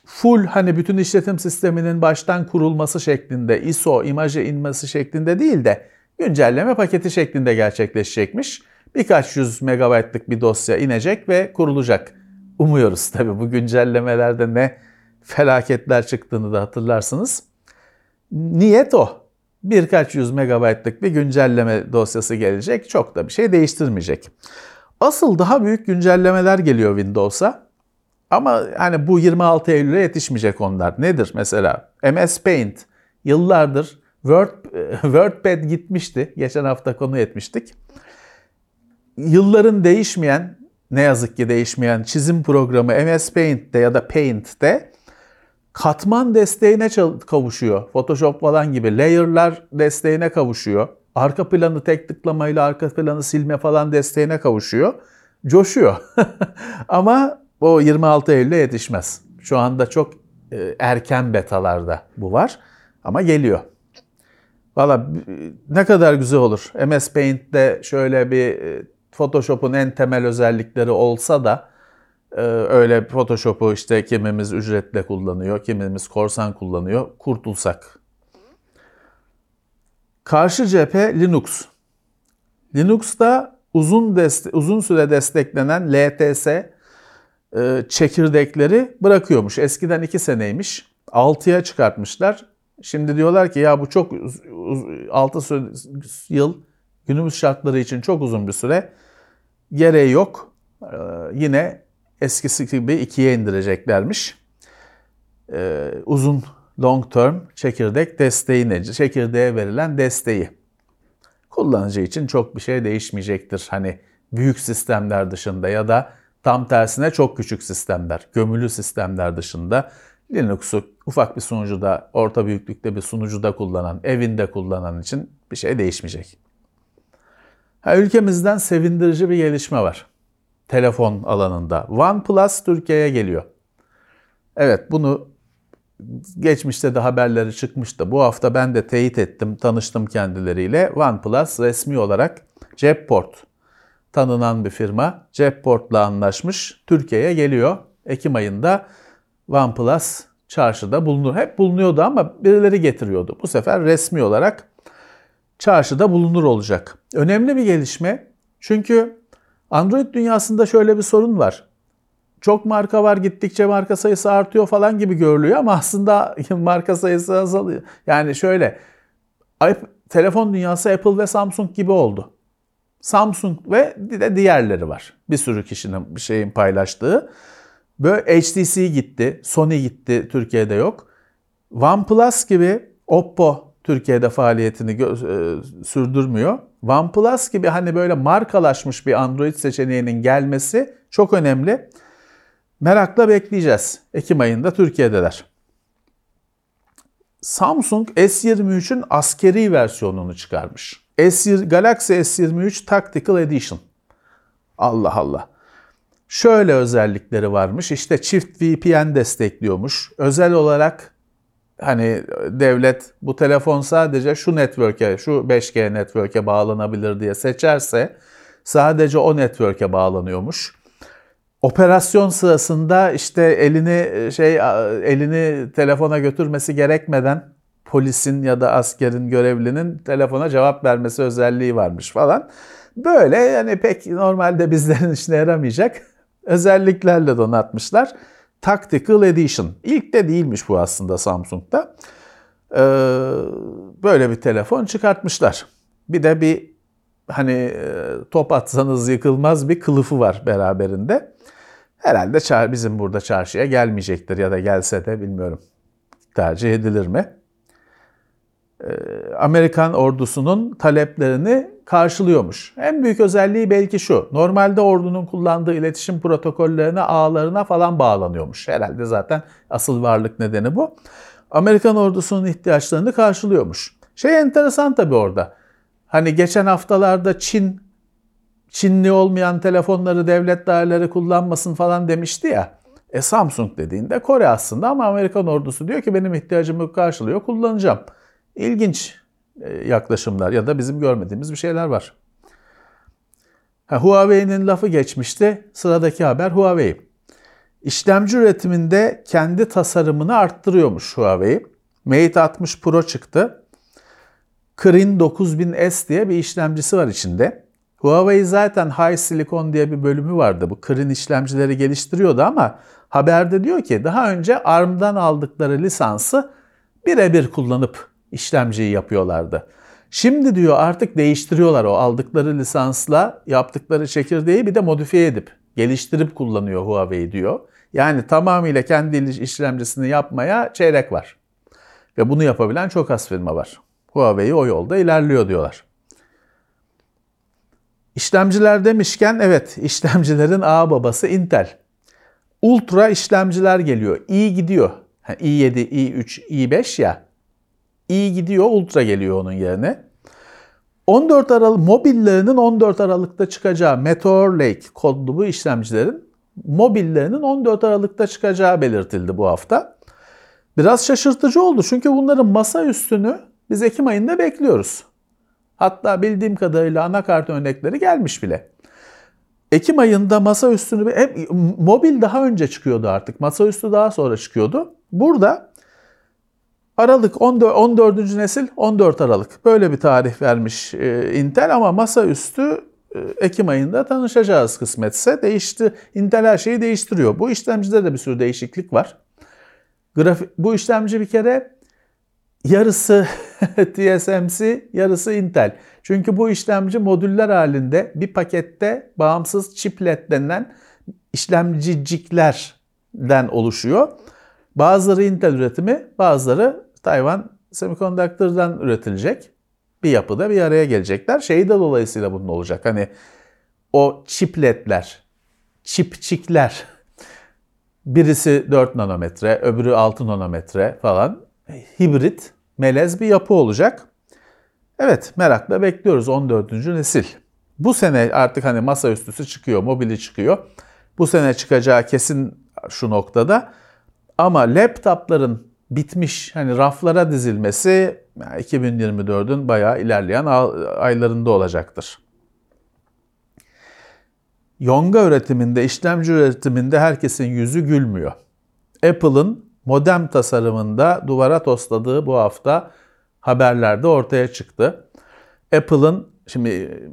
full 0.06 0.46
hani 0.46 0.78
bütün 0.78 0.98
işletim 0.98 1.40
sisteminin 1.40 2.02
baştan 2.02 2.48
kurulması 2.48 3.00
şeklinde, 3.00 3.62
ISO, 3.62 4.04
imajı 4.04 4.42
inmesi 4.42 4.88
şeklinde 4.88 5.40
değil 5.40 5.66
de 5.66 5.88
güncelleme 6.20 6.76
paketi 6.76 7.12
şeklinde 7.12 7.56
gerçekleşecekmiş. 7.56 8.62
Birkaç 8.96 9.38
yüz 9.38 9.62
megabaytlık 9.62 10.30
bir 10.30 10.42
dosya 10.42 10.78
inecek 10.78 11.30
ve 11.30 11.54
kurulacak. 11.54 12.14
Umuyoruz 12.60 13.10
tabii 13.10 13.40
bu 13.40 13.50
güncellemelerde 13.50 14.54
ne 14.54 14.78
felaketler 15.24 16.08
çıktığını 16.08 16.54
da 16.54 16.62
hatırlarsınız. 16.62 17.44
Niyet 18.32 18.94
o. 18.94 19.22
Birkaç 19.64 20.16
yüz 20.16 20.32
megabaytlık 20.32 21.02
bir 21.02 21.08
güncelleme 21.08 21.94
dosyası 21.94 22.36
gelecek. 22.36 22.90
Çok 22.90 23.16
da 23.16 23.28
bir 23.28 23.34
şey 23.34 23.52
değiştirmeyecek. 23.52 24.30
Asıl 25.00 25.40
daha 25.40 25.64
büyük 25.64 25.86
güncellemeler 25.86 26.60
geliyor 26.60 26.98
Windows'a. 26.98 27.68
Ama 28.30 28.64
hani 28.78 29.08
bu 29.08 29.20
26 29.20 29.72
Eylül'e 29.72 30.00
yetişmeyecek 30.00 30.62
onlar. 30.62 31.02
Nedir 31.02 31.32
mesela? 31.36 31.92
MS 32.04 32.40
Paint 32.40 32.86
yıllardır 33.24 34.00
Word, 34.22 34.50
WordPad 35.02 35.64
gitmişti. 35.64 36.34
Geçen 36.38 36.66
hafta 36.66 36.98
konu 36.98 37.18
etmiştik. 37.18 37.74
Yılların 39.18 39.84
değişmeyen, 39.84 40.58
ne 40.92 41.02
yazık 41.02 41.38
ki 41.38 41.50
değişmeyen 41.50 42.04
çizim 42.04 42.44
programı 42.44 42.94
MS 42.94 43.34
Paint'te 43.34 43.80
ya 43.80 43.94
da 43.94 44.08
Paint'te 44.08 44.92
katman 45.74 46.36
desteğine 46.36 46.90
kavuşuyor. 47.28 47.92
Photoshop 47.92 48.42
falan 48.42 48.74
gibi 48.74 48.98
layer'lar 48.98 49.64
desteğine 49.72 50.30
kavuşuyor. 50.30 50.88
Arka 51.16 51.50
planı 51.50 51.84
tek 51.84 52.08
tıklamayla 52.08 52.64
arka 52.64 52.90
planı 52.90 53.24
silme 53.24 53.58
falan 53.58 53.92
desteğine 53.92 54.40
kavuşuyor. 54.40 54.94
Coşuyor. 55.46 55.96
Ama 56.88 57.42
o 57.62 57.82
26 57.82 58.32
Eylül'e 58.32 58.56
yetişmez. 58.56 59.22
Şu 59.40 59.58
anda 59.58 59.90
çok 59.90 60.14
e, 60.52 60.76
erken 60.80 61.34
betalarda 61.34 62.04
bu 62.18 62.32
var 62.32 62.60
ama 63.04 63.22
geliyor. 63.22 63.60
Valla 64.78 65.08
ne 65.70 65.86
kadar 65.86 66.14
güzel 66.14 66.40
olur. 66.40 66.72
MS 66.88 67.14
Paint'te 67.14 67.80
şöyle 67.84 68.32
bir 68.32 68.62
e, 68.62 68.84
Photoshop'un 69.12 69.74
en 69.74 69.96
temel 69.96 70.26
özellikleri 70.26 70.92
olsa 70.92 71.44
da 71.44 71.71
öyle 72.70 73.08
Photoshop'u 73.08 73.74
işte 73.74 74.06
kimimiz 74.06 74.54
ücretle 74.54 75.06
kullanıyor, 75.06 75.64
kimimiz 75.64 76.08
korsan 76.08 76.54
kullanıyor. 76.54 77.10
Kurtulsak. 77.20 78.00
Karşı 80.24 80.66
cephe 80.66 81.20
Linux. 81.20 81.62
Linux'ta 82.76 83.60
uzun 83.74 84.16
deste 84.16 84.50
uzun 84.50 84.80
süre 84.80 85.10
desteklenen 85.10 85.94
LTS 85.94 86.48
e, 86.48 87.86
çekirdekleri 87.90 88.98
bırakıyormuş. 89.02 89.58
Eskiden 89.58 90.02
2 90.02 90.20
seneymiş. 90.20 90.92
6'ya 91.08 91.64
çıkartmışlar. 91.64 92.46
Şimdi 92.82 93.16
diyorlar 93.16 93.52
ki 93.52 93.60
ya 93.60 93.80
bu 93.80 93.90
çok 93.90 94.14
6 95.12 95.72
yıl 96.30 96.58
günümüz 97.08 97.36
şartları 97.36 97.80
için 97.80 98.02
çok 98.02 98.22
uzun 98.22 98.48
bir 98.48 98.52
süre. 98.52 98.94
Gereği 99.74 100.12
yok. 100.12 100.54
E, 100.82 100.98
yine 101.34 101.82
eskisi 102.22 102.68
gibi 102.68 102.94
2'ye 102.94 103.34
indireceklermiş. 103.34 104.38
E, 105.54 105.92
uzun 106.06 106.44
long 106.82 107.12
term 107.14 107.36
çekirdek 107.56 108.20
desteği 108.20 108.70
ne? 108.70 108.84
Çekirdeğe 108.84 109.56
verilen 109.56 109.98
desteği. 109.98 110.50
Kullanıcı 111.50 112.02
için 112.02 112.28
çok 112.28 112.56
bir 112.56 112.62
şey 112.62 112.84
değişmeyecektir. 112.84 113.68
Hani 113.70 114.00
büyük 114.34 114.60
sistemler 114.60 115.32
dışında 115.32 115.70
ya 115.70 115.88
da 115.88 116.14
Tam 116.44 116.68
tersine 116.68 117.12
çok 117.12 117.38
küçük 117.38 117.64
sistemler, 117.64 118.28
gömülü 118.34 118.70
sistemler 118.70 119.38
dışında 119.38 119.92
Linux'u 120.34 120.86
ufak 121.06 121.36
bir 121.36 121.42
sunucuda, 121.42 122.10
orta 122.14 122.46
büyüklükte 122.46 122.96
bir 122.96 123.02
sunucuda 123.02 123.56
kullanan, 123.56 124.00
evinde 124.04 124.52
kullanan 124.52 125.02
için 125.02 125.30
bir 125.52 125.58
şey 125.58 125.80
değişmeyecek. 125.80 126.38
Ha, 127.82 127.98
ülkemizden 127.98 128.58
sevindirici 128.58 129.30
bir 129.30 129.36
gelişme 129.36 129.82
var. 129.82 130.06
Telefon 130.72 131.24
alanında. 131.24 131.88
OnePlus 131.90 132.64
Türkiye'ye 132.64 133.10
geliyor. 133.10 133.44
Evet 134.58 134.92
bunu 134.92 135.30
geçmişte 136.40 136.96
de 136.96 137.00
haberleri 137.00 137.56
çıkmıştı. 137.56 138.12
Bu 138.12 138.22
hafta 138.22 138.54
ben 138.54 138.76
de 138.76 138.88
teyit 138.88 139.18
ettim, 139.18 139.56
tanıştım 139.56 140.06
kendileriyle. 140.06 140.90
OnePlus 140.96 141.60
resmi 141.60 141.98
olarak 141.98 142.46
cep 142.76 143.10
port 143.10 143.44
tanınan 144.14 144.66
bir 144.66 144.70
firma 144.70 145.28
Jetport'la 145.32 146.06
anlaşmış. 146.06 146.84
Türkiye'ye 146.88 147.34
geliyor. 147.34 147.78
Ekim 148.06 148.36
ayında 148.36 148.86
OnePlus 149.48 150.22
çarşıda 150.48 151.06
bulunur. 151.06 151.36
Hep 151.36 151.58
bulunuyordu 151.58 152.02
ama 152.02 152.44
birileri 152.44 152.82
getiriyordu. 152.82 153.38
Bu 153.44 153.48
sefer 153.48 153.82
resmi 153.82 154.24
olarak 154.24 154.70
çarşıda 155.60 156.12
bulunur 156.12 156.44
olacak. 156.44 156.98
Önemli 157.16 157.56
bir 157.56 157.64
gelişme. 157.64 158.28
Çünkü 158.60 159.21
Android 159.72 160.14
dünyasında 160.14 160.66
şöyle 160.66 160.98
bir 160.98 161.02
sorun 161.02 161.38
var. 161.38 161.68
Çok 162.42 162.66
marka 162.66 163.04
var 163.04 163.18
gittikçe 163.18 163.66
marka 163.66 163.96
sayısı 163.96 164.32
artıyor 164.32 164.68
falan 164.68 165.00
gibi 165.00 165.14
görülüyor 165.14 165.58
ama 165.58 165.74
aslında 165.74 166.36
marka 166.50 166.96
sayısı 166.96 167.40
azalıyor. 167.40 167.82
Yani 168.08 168.36
şöyle 168.36 168.80
telefon 170.10 170.54
dünyası 170.54 170.92
Apple 170.92 171.18
ve 171.18 171.28
Samsung 171.28 171.74
gibi 171.74 171.92
oldu. 171.92 172.34
Samsung 173.02 173.60
ve 173.72 173.96
de 173.98 174.36
diğerleri 174.36 174.90
var. 174.90 175.14
Bir 175.30 175.38
sürü 175.38 175.66
kişinin 175.66 176.16
bir 176.16 176.22
şeyin 176.22 176.52
paylaştığı. 176.52 177.30
Böyle 178.00 178.42
HTC 178.42 178.88
gitti, 178.88 179.42
Sony 179.44 179.82
gitti, 179.82 180.28
Türkiye'de 180.32 180.74
yok. 180.74 181.08
OnePlus 181.72 182.46
gibi 182.46 182.90
Oppo 183.08 183.74
Türkiye'de 183.84 184.30
faaliyetini 184.30 184.92
e, 184.92 185.06
sürdürmüyor. 185.84 186.60
OnePlus 186.82 187.52
gibi 187.52 187.68
hani 187.68 187.96
böyle 187.96 188.14
markalaşmış 188.14 189.08
bir 189.08 189.22
Android 189.22 189.56
seçeneğinin 189.56 190.22
gelmesi 190.22 190.94
çok 191.10 191.34
önemli. 191.34 191.90
Merakla 192.80 193.30
bekleyeceğiz. 193.30 194.00
Ekim 194.14 194.40
ayında 194.40 194.74
Türkiye'deler. 194.74 195.46
Samsung 197.42 198.10
S23'ün 198.10 199.04
askeri 199.10 199.72
versiyonunu 199.72 200.36
çıkarmış. 200.36 201.04
S, 201.30 201.56
Galaxy 201.56 202.14
S23 202.14 202.86
Tactical 202.86 203.42
Edition. 203.42 203.80
Allah 204.78 205.16
Allah. 205.16 205.50
Şöyle 206.28 206.74
özellikleri 206.74 207.52
varmış. 207.52 207.92
İşte 207.92 208.22
çift 208.22 208.62
VPN 208.62 209.16
destekliyormuş. 209.16 210.12
Özel 210.18 210.54
olarak 210.54 211.16
hani 211.82 212.24
devlet 212.50 213.14
bu 213.22 213.36
telefon 213.36 213.82
sadece 213.82 214.36
şu 214.36 214.56
network'e, 214.56 215.18
şu 215.18 215.32
5G 215.32 215.94
network'e 215.94 216.46
bağlanabilir 216.46 217.20
diye 217.20 217.36
seçerse 217.36 218.16
sadece 218.64 219.18
o 219.18 219.38
network'e 219.38 219.94
bağlanıyormuş. 219.94 220.76
Operasyon 221.62 222.30
sırasında 222.30 223.12
işte 223.12 223.44
elini 223.44 224.32
şey 224.32 224.56
elini 225.04 225.72
telefona 225.72 226.20
götürmesi 226.20 226.76
gerekmeden 226.76 227.54
polisin 227.86 228.44
ya 228.44 228.62
da 228.62 228.72
askerin 228.72 229.30
görevlinin 229.30 229.98
telefona 229.98 230.50
cevap 230.50 230.84
vermesi 230.86 231.22
özelliği 231.22 231.76
varmış 231.76 232.12
falan. 232.12 232.50
Böyle 232.98 233.38
yani 233.38 233.76
pek 233.76 234.06
normalde 234.06 234.72
bizlerin 234.72 235.12
işine 235.12 235.36
yaramayacak 235.36 236.02
özelliklerle 236.46 237.38
donatmışlar. 237.38 238.10
Tactical 238.62 239.24
Edition. 239.24 239.72
İlk 239.84 240.14
de 240.14 240.28
değilmiş 240.28 240.70
bu 240.70 240.80
aslında 240.80 241.18
Samsung'da. 241.18 241.96
Ee, 242.72 242.78
böyle 244.04 244.30
bir 244.30 244.42
telefon 244.42 244.86
çıkartmışlar. 244.86 245.66
Bir 246.10 246.24
de 246.24 246.42
bir 246.42 246.72
hani 247.28 247.52
e, 247.52 248.08
top 248.32 248.52
atsanız 248.52 249.10
yıkılmaz 249.10 249.70
bir 249.70 249.80
kılıfı 249.80 250.20
var 250.20 250.44
beraberinde. 250.46 251.36
Herhalde 251.98 252.72
bizim 252.72 253.00
burada 253.00 253.22
çarşıya 253.22 253.66
gelmeyecektir 253.66 254.38
ya 254.38 254.52
da 254.52 254.60
gelse 254.60 255.06
de 255.06 255.22
bilmiyorum 255.22 255.62
tercih 256.36 256.74
edilir 256.74 257.08
mi? 257.08 257.34
Ee, 258.84 258.88
Amerikan 259.40 259.94
ordusunun 259.94 260.74
taleplerini 260.74 261.71
karşılıyormuş. 261.86 262.74
En 262.78 263.04
büyük 263.04 263.20
özelliği 263.20 263.70
belki 263.70 264.00
şu. 264.00 264.30
Normalde 264.32 264.82
ordunun 264.82 265.26
kullandığı 265.26 265.74
iletişim 265.74 266.20
protokollerine, 266.20 267.02
ağlarına 267.02 267.64
falan 267.64 268.00
bağlanıyormuş. 268.00 268.68
Herhalde 268.68 269.06
zaten 269.06 269.44
asıl 269.70 270.04
varlık 270.04 270.40
nedeni 270.40 270.76
bu. 270.76 270.96
Amerikan 271.52 271.96
ordusunun 271.96 272.46
ihtiyaçlarını 272.46 273.14
karşılıyormuş. 273.14 273.96
Şey 274.16 274.40
enteresan 274.40 274.96
tabii 274.96 275.16
orada. 275.16 275.54
Hani 276.08 276.36
geçen 276.36 276.66
haftalarda 276.66 277.40
Çin 277.40 277.82
Çinli 278.70 279.12
olmayan 279.12 279.60
telefonları 279.60 280.28
devlet 280.28 280.68
daireleri 280.68 281.10
kullanmasın 281.10 281.76
falan 281.76 282.08
demişti 282.08 282.48
ya. 282.48 282.72
E 283.10 283.22
Samsung 283.22 283.78
dediğinde 283.78 284.20
Kore 284.20 284.48
aslında 284.48 284.90
ama 284.90 285.06
Amerikan 285.06 285.48
ordusu 285.48 285.88
diyor 285.88 286.02
ki 286.02 286.14
benim 286.14 286.34
ihtiyacımı 286.34 286.94
karşılıyor 286.94 287.40
kullanacağım. 287.44 288.00
İlginç 288.56 289.21
yaklaşımlar 289.86 290.52
ya 290.52 290.68
da 290.68 290.78
bizim 290.78 291.00
görmediğimiz 291.00 291.52
bir 291.52 291.58
şeyler 291.58 291.86
var. 291.86 292.14
Ha, 293.86 293.98
Huawei'nin 293.98 294.68
lafı 294.68 294.88
geçmişti. 294.88 295.72
Sıradaki 295.74 296.24
haber 296.24 296.52
Huawei. 296.52 297.02
İşlemci 297.82 298.38
üretiminde 298.38 299.24
kendi 299.28 299.70
tasarımını 299.70 300.38
arttırıyormuş 300.38 301.18
Huawei. 301.18 301.66
Mate 302.06 302.42
60 302.42 302.80
Pro 302.82 303.04
çıktı. 303.04 303.64
Kirin 304.82 305.20
9000S 305.20 306.08
diye 306.10 306.30
bir 306.30 306.36
işlemcisi 306.36 306.98
var 306.98 307.08
içinde. 307.08 307.66
Huawei 307.98 308.46
zaten 308.46 308.90
High 308.90 309.18
Silicon 309.18 309.74
diye 309.74 309.92
bir 309.92 310.04
bölümü 310.04 310.34
vardı. 310.34 310.70
Bu 310.70 310.82
Kirin 310.82 311.10
işlemcileri 311.10 311.78
geliştiriyordu 311.78 312.42
ama 312.42 312.80
haberde 313.10 313.64
diyor 313.64 313.82
ki 313.82 314.04
daha 314.04 314.32
önce 314.32 314.64
ARM'dan 314.64 315.16
aldıkları 315.16 315.78
lisansı 315.78 316.52
birebir 317.06 317.52
kullanıp 317.52 318.11
işlemciyi 318.32 318.92
yapıyorlardı. 318.92 319.68
Şimdi 320.12 320.56
diyor 320.56 320.78
artık 320.80 321.18
değiştiriyorlar 321.18 321.86
o 321.86 321.94
aldıkları 321.94 322.58
lisansla 322.58 323.44
yaptıkları 323.48 324.08
çekirdeği 324.08 324.68
bir 324.68 324.76
de 324.76 324.80
modifiye 324.80 325.28
edip 325.28 325.52
geliştirip 325.76 326.36
kullanıyor 326.36 326.86
Huawei 326.86 327.32
diyor. 327.32 327.60
Yani 327.94 328.28
tamamıyla 328.28 328.82
kendi 328.82 329.42
işlemcisini 329.42 330.08
yapmaya 330.08 330.74
çeyrek 330.74 331.12
var. 331.12 331.38
Ve 332.18 332.30
bunu 332.30 332.44
yapabilen 332.44 332.90
çok 332.90 333.12
az 333.12 333.28
firma 333.28 333.56
var. 333.56 333.82
Huawei 334.12 334.54
o 334.54 334.66
yolda 334.66 334.98
ilerliyor 334.98 335.48
diyorlar. 335.48 335.84
İşlemciler 338.16 338.86
demişken 338.86 339.40
evet 339.40 339.78
işlemcilerin 339.78 340.62
ağ 340.62 340.92
babası 340.92 341.28
Intel. 341.28 341.78
Ultra 342.62 343.10
işlemciler 343.10 343.80
geliyor. 343.80 344.22
İyi 344.28 344.56
gidiyor. 344.56 344.90
i7, 345.28 345.90
i3, 345.90 346.48
i5 346.50 347.02
ya 347.02 347.31
iyi 348.12 348.34
gidiyor, 348.34 348.66
Ultra 348.70 349.04
geliyor 349.04 349.42
onun 349.42 349.52
yerine. 349.52 350.04
14 351.08 351.52
Aralık 351.52 351.80
mobillerinin 351.80 352.58
14 352.58 353.02
Aralık'ta 353.02 353.50
çıkacağı 353.50 353.98
Meteor 353.98 354.54
Lake 354.54 354.82
kodlu 354.94 355.38
bu 355.38 355.46
işlemcilerin 355.46 356.24
mobillerinin 356.66 357.42
14 357.42 357.84
Aralık'ta 357.84 358.28
çıkacağı 358.28 358.82
belirtildi 358.82 359.38
bu 359.38 359.48
hafta. 359.48 359.98
Biraz 360.78 361.06
şaşırtıcı 361.06 361.62
oldu 361.62 361.84
çünkü 361.84 362.12
bunların 362.12 362.46
masa 362.46 362.86
üstünü 362.86 363.40
biz 363.70 363.82
Ekim 363.84 364.08
ayında 364.08 364.40
bekliyoruz. 364.40 365.04
Hatta 365.76 366.22
bildiğim 366.22 366.56
kadarıyla 366.56 367.04
anakart 367.04 367.50
örnekleri 367.50 368.00
gelmiş 368.00 368.44
bile. 368.44 368.72
Ekim 369.72 370.00
ayında 370.00 370.40
masa 370.40 370.72
üstünü 370.72 371.16
hep 371.16 371.50
mobil 371.78 372.22
daha 372.22 372.46
önce 372.46 372.68
çıkıyordu 372.68 373.08
artık. 373.08 373.40
Masaüstü 373.40 373.92
daha 373.92 374.12
sonra 374.12 374.38
çıkıyordu. 374.38 374.94
Burada 375.12 375.71
Aralık 376.98 377.42
14, 377.42 377.76
14. 377.76 378.36
nesil 378.36 378.68
14 378.78 379.22
Aralık. 379.22 379.66
Böyle 379.66 379.92
bir 379.92 379.98
tarih 379.98 380.42
vermiş 380.42 380.94
e, 380.94 381.34
Intel 381.34 381.76
ama 381.76 381.92
masaüstü 381.92 382.82
e, 383.16 383.20
Ekim 383.20 383.70
ayında 383.70 384.06
tanışacağız 384.06 384.78
kısmetse. 384.78 385.42
Değişti. 385.42 385.94
Intel 386.16 386.46
her 386.46 386.58
şeyi 386.58 386.82
değiştiriyor. 386.82 387.40
Bu 387.40 387.52
işlemcide 387.52 388.04
de 388.04 388.14
bir 388.14 388.18
sürü 388.18 388.40
değişiklik 388.40 388.94
var. 388.94 389.18
Grafik, 390.16 390.50
bu 390.58 390.76
işlemci 390.76 391.20
bir 391.20 391.26
kere 391.26 391.76
yarısı 392.64 393.28
TSMC, 393.94 394.90
yarısı 394.94 395.34
Intel. 395.34 395.76
Çünkü 396.04 396.38
bu 396.38 396.50
işlemci 396.50 397.00
modüller 397.00 397.50
halinde 397.50 398.12
bir 398.16 398.34
pakette 398.34 399.12
bağımsız 399.18 399.76
chiplet 399.76 400.32
denilen 400.32 400.74
işlemciciklerden 401.34 403.48
oluşuyor. 403.48 404.08
Bazıları 404.76 405.24
Intel 405.24 405.54
üretimi, 405.54 406.08
bazıları 406.20 406.86
Tayvan 407.04 407.52
Semiconductor'dan 407.72 408.80
üretilecek 408.80 409.50
bir 410.04 410.10
yapıda 410.10 410.50
bir 410.50 410.62
araya 410.62 410.86
gelecekler. 410.86 411.40
Şeyi 411.40 411.70
de 411.70 411.74
dolayısıyla 411.74 412.34
bunun 412.34 412.48
olacak. 412.48 412.86
Hani 412.86 413.08
o 413.94 414.24
chipletler, 414.28 415.24
çipçikler 415.84 416.86
birisi 418.06 418.68
4 418.72 418.96
nanometre, 418.96 419.60
öbürü 419.62 419.94
6 419.94 420.28
nanometre 420.28 420.98
falan 421.02 421.46
hibrit, 422.00 422.54
melez 422.78 423.22
bir 423.22 423.28
yapı 423.28 423.54
olacak. 423.54 424.08
Evet 425.00 425.34
merakla 425.36 425.82
bekliyoruz 425.82 426.30
14. 426.30 426.72
nesil. 426.72 427.24
Bu 427.80 427.94
sene 427.94 428.30
artık 428.34 428.66
hani 428.66 428.82
masaüstüsü 428.82 429.46
çıkıyor, 429.46 429.84
mobili 429.84 430.20
çıkıyor. 430.20 430.58
Bu 431.18 431.28
sene 431.28 431.54
çıkacağı 431.54 432.06
kesin 432.06 432.68
şu 432.90 433.10
noktada. 433.10 433.74
Ama 434.42 434.60
laptopların 434.60 435.68
bitmiş 435.92 436.56
hani 436.56 436.78
raflara 436.78 437.32
dizilmesi 437.32 438.24
2024'ün 438.40 439.68
bayağı 439.68 440.02
ilerleyen 440.02 440.46
aylarında 440.98 441.52
olacaktır. 441.52 442.20
Yonga 444.80 445.24
üretiminde, 445.24 445.84
işlemci 445.84 446.32
üretiminde 446.32 447.00
herkesin 447.00 447.46
yüzü 447.46 447.82
gülmüyor. 447.82 448.32
Apple'ın 449.04 449.66
modem 449.86 450.28
tasarımında 450.28 451.24
duvara 451.28 451.64
tosladığı 451.64 452.26
bu 452.26 452.36
hafta 452.38 452.92
haberlerde 453.40 454.08
ortaya 454.08 454.54
çıktı. 454.54 455.10
Apple'ın 455.76 456.28
şimdi 456.48 457.04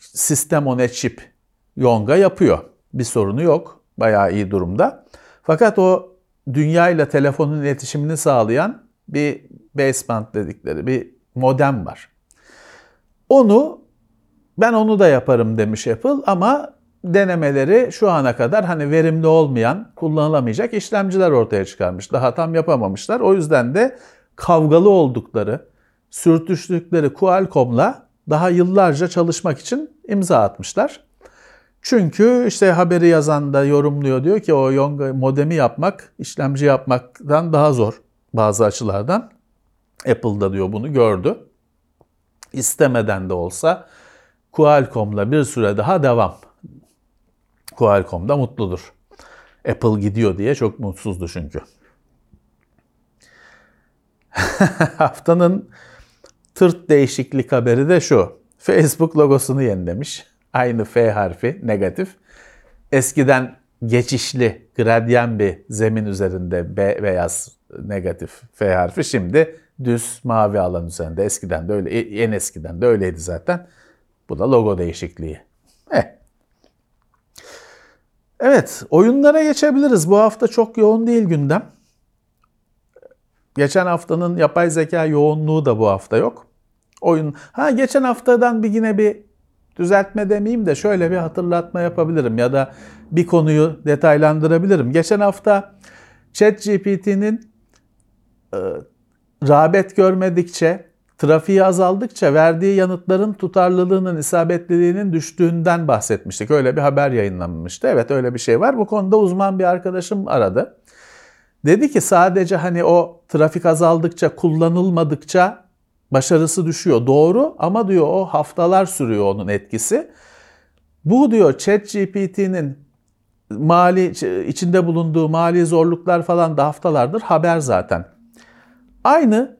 sistem 0.00 0.66
on 0.66 0.86
chip 0.86 1.32
Yonga 1.76 2.16
yapıyor. 2.16 2.58
Bir 2.94 3.04
sorunu 3.04 3.42
yok. 3.42 3.80
Bayağı 3.98 4.32
iyi 4.32 4.50
durumda. 4.50 5.04
Fakat 5.42 5.78
o 5.78 6.13
dünya 6.52 6.90
ile 6.90 7.08
telefonun 7.08 7.62
iletişimini 7.62 8.16
sağlayan 8.16 8.82
bir 9.08 9.44
baseband 9.74 10.26
dedikleri 10.34 10.86
bir 10.86 11.10
modem 11.34 11.86
var. 11.86 12.08
Onu 13.28 13.80
ben 14.58 14.72
onu 14.72 14.98
da 14.98 15.08
yaparım 15.08 15.58
demiş 15.58 15.86
Apple 15.86 16.22
ama 16.26 16.74
denemeleri 17.04 17.92
şu 17.92 18.10
ana 18.10 18.36
kadar 18.36 18.64
hani 18.64 18.90
verimli 18.90 19.26
olmayan, 19.26 19.92
kullanılamayacak 19.96 20.74
işlemciler 20.74 21.30
ortaya 21.30 21.64
çıkarmış. 21.64 22.12
Daha 22.12 22.34
tam 22.34 22.54
yapamamışlar. 22.54 23.20
O 23.20 23.34
yüzden 23.34 23.74
de 23.74 23.98
kavgalı 24.36 24.88
oldukları, 24.88 25.68
sürtüştükleri 26.10 27.12
Qualcomm'la 27.12 28.06
daha 28.30 28.48
yıllarca 28.48 29.08
çalışmak 29.08 29.58
için 29.58 29.90
imza 30.08 30.38
atmışlar. 30.38 31.00
Çünkü 31.86 32.44
işte 32.48 32.70
haberi 32.70 33.08
yazan 33.08 33.52
da 33.52 33.64
yorumluyor 33.64 34.24
diyor 34.24 34.40
ki 34.40 34.54
o 34.54 34.72
Yonga 34.72 35.12
modemi 35.12 35.54
yapmak 35.54 36.12
işlemci 36.18 36.64
yapmaktan 36.64 37.52
daha 37.52 37.72
zor 37.72 38.02
bazı 38.34 38.64
açılardan. 38.64 39.30
Apple'da 40.08 40.52
diyor 40.52 40.72
bunu 40.72 40.92
gördü. 40.92 41.38
İstemeden 42.52 43.28
de 43.28 43.32
olsa 43.32 43.88
Qualcomm'la 44.52 45.32
bir 45.32 45.44
süre 45.44 45.76
daha 45.76 46.02
devam. 46.02 46.36
Qualcomm 47.76 48.28
da 48.28 48.36
mutludur. 48.36 48.92
Apple 49.68 50.00
gidiyor 50.00 50.38
diye 50.38 50.54
çok 50.54 50.78
mutsuzdu 50.78 51.28
çünkü. 51.28 51.60
Haftanın 54.98 55.70
tırt 56.54 56.88
değişiklik 56.88 57.52
haberi 57.52 57.88
de 57.88 58.00
şu. 58.00 58.38
Facebook 58.58 59.18
logosunu 59.18 59.62
yenilemiş. 59.62 60.33
Aynı 60.54 60.84
F 60.84 61.10
harfi 61.10 61.60
negatif. 61.62 62.16
Eskiden 62.92 63.56
geçişli 63.86 64.68
gradyen 64.76 65.38
bir 65.38 65.58
zemin 65.70 66.06
üzerinde 66.06 66.76
be, 66.76 66.98
beyaz 67.02 67.52
negatif 67.84 68.42
F 68.52 68.74
harfi 68.74 69.04
şimdi 69.04 69.60
düz 69.84 70.20
mavi 70.24 70.60
alan 70.60 70.86
üzerinde. 70.86 71.24
Eskiden 71.24 71.68
de 71.68 71.72
öyle, 71.72 72.00
en 72.22 72.32
eskiden 72.32 72.82
de 72.82 72.86
öyleydi 72.86 73.20
zaten. 73.20 73.66
Bu 74.28 74.38
da 74.38 74.50
logo 74.50 74.78
değişikliği. 74.78 75.40
Eh. 75.90 76.04
Evet, 78.40 78.82
oyunlara 78.90 79.42
geçebiliriz. 79.42 80.10
Bu 80.10 80.18
hafta 80.18 80.48
çok 80.48 80.78
yoğun 80.78 81.06
değil 81.06 81.24
gündem. 81.24 81.66
Geçen 83.56 83.86
haftanın 83.86 84.36
yapay 84.36 84.70
zeka 84.70 85.04
yoğunluğu 85.04 85.66
da 85.66 85.78
bu 85.78 85.88
hafta 85.88 86.16
yok. 86.16 86.46
Oyun. 87.00 87.34
Ha 87.52 87.70
geçen 87.70 88.02
haftadan 88.02 88.62
bir 88.62 88.70
yine 88.70 88.98
bir 88.98 89.33
düzeltme 89.76 90.30
demeyeyim 90.30 90.66
de 90.66 90.74
şöyle 90.74 91.10
bir 91.10 91.16
hatırlatma 91.16 91.80
yapabilirim 91.80 92.38
ya 92.38 92.52
da 92.52 92.72
bir 93.10 93.26
konuyu 93.26 93.80
detaylandırabilirim. 93.86 94.92
Geçen 94.92 95.20
hafta 95.20 95.74
ChatGPT'nin 96.32 97.50
e, 98.54 98.58
rağbet 99.48 99.96
görmedikçe, 99.96 100.86
trafiği 101.18 101.64
azaldıkça 101.64 102.34
verdiği 102.34 102.76
yanıtların 102.76 103.32
tutarlılığının, 103.32 104.16
isabetliliğinin 104.16 105.12
düştüğünden 105.12 105.88
bahsetmiştik. 105.88 106.50
Öyle 106.50 106.76
bir 106.76 106.80
haber 106.80 107.10
yayınlanmıştı. 107.10 107.86
Evet 107.86 108.10
öyle 108.10 108.34
bir 108.34 108.38
şey 108.38 108.60
var. 108.60 108.78
Bu 108.78 108.86
konuda 108.86 109.18
uzman 109.18 109.58
bir 109.58 109.64
arkadaşım 109.64 110.28
aradı. 110.28 110.76
Dedi 111.66 111.92
ki 111.92 112.00
sadece 112.00 112.56
hani 112.56 112.84
o 112.84 113.20
trafik 113.28 113.66
azaldıkça, 113.66 114.36
kullanılmadıkça 114.36 115.63
başarısı 116.14 116.66
düşüyor. 116.66 117.06
Doğru 117.06 117.54
ama 117.58 117.88
diyor 117.88 118.06
o 118.08 118.24
haftalar 118.24 118.86
sürüyor 118.86 119.34
onun 119.34 119.48
etkisi. 119.48 120.10
Bu 121.04 121.30
diyor 121.30 121.58
ChatGPT'nin 121.58 122.78
mali 123.50 124.10
içinde 124.48 124.86
bulunduğu 124.86 125.28
mali 125.28 125.66
zorluklar 125.66 126.22
falan 126.22 126.56
da 126.56 126.64
haftalardır 126.64 127.20
haber 127.20 127.58
zaten. 127.58 128.08
Aynı 129.04 129.56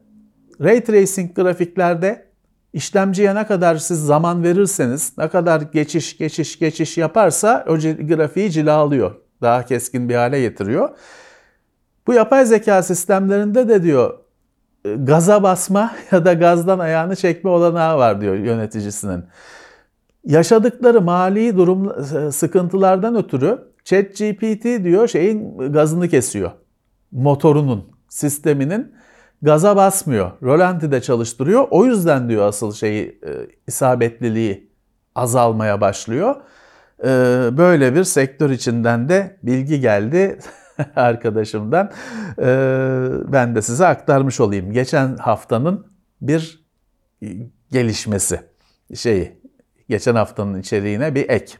ray 0.61 0.83
tracing 0.83 1.35
grafiklerde 1.35 2.25
işlemciye 2.73 3.35
ne 3.35 3.47
kadar 3.47 3.75
siz 3.75 4.05
zaman 4.05 4.43
verirseniz, 4.43 5.17
ne 5.17 5.29
kadar 5.29 5.61
geçiş 5.61 6.17
geçiş 6.17 6.59
geçiş 6.59 6.97
yaparsa 6.97 7.65
o 7.67 7.77
grafiği 7.77 8.51
cilalıyor. 8.51 9.15
Daha 9.41 9.65
keskin 9.65 10.09
bir 10.09 10.15
hale 10.15 10.41
getiriyor. 10.41 10.89
Bu 12.07 12.13
yapay 12.13 12.45
zeka 12.45 12.83
sistemlerinde 12.83 13.69
de 13.69 13.83
diyor 13.83 14.24
gaza 14.97 15.43
basma 15.43 15.95
ya 16.11 16.25
da 16.25 16.33
gazdan 16.33 16.79
ayağını 16.79 17.15
çekme 17.15 17.49
olanağı 17.49 17.97
var 17.97 18.21
diyor 18.21 18.35
yöneticisinin. 18.35 19.23
Yaşadıkları 20.25 21.01
mali 21.01 21.57
durum 21.57 21.91
e, 22.17 22.31
sıkıntılardan 22.31 23.15
ötürü 23.15 23.59
ChatGPT 23.83 24.63
diyor 24.63 25.07
şeyin 25.07 25.57
gazını 25.73 26.09
kesiyor. 26.09 26.51
Motorunun, 27.11 27.91
sisteminin 28.09 28.93
gaza 29.41 29.75
basmıyor. 29.75 30.31
Rolanti'de 30.43 31.01
çalıştırıyor. 31.01 31.67
O 31.71 31.85
yüzden 31.85 32.29
diyor 32.29 32.47
asıl 32.47 32.73
şeyi 32.73 33.07
e, 33.07 33.31
isabetliliği 33.67 34.69
azalmaya 35.15 35.81
başlıyor. 35.81 36.35
E, 37.03 37.07
böyle 37.57 37.95
bir 37.95 38.03
sektör 38.03 38.49
içinden 38.49 39.09
de 39.09 39.37
bilgi 39.43 39.79
geldi 39.79 40.39
arkadaşımdan. 40.95 41.91
E, 42.39 42.47
ben 43.33 43.55
de 43.55 43.61
size 43.61 43.87
aktarmış 43.87 44.39
olayım. 44.39 44.71
Geçen 44.71 45.17
haftanın 45.17 45.87
bir 46.21 46.65
gelişmesi 47.71 48.39
şeyi 48.95 49.31
geçen 49.89 50.15
haftanın 50.15 50.59
içeriğine 50.59 51.15
bir 51.15 51.29
ek. 51.29 51.53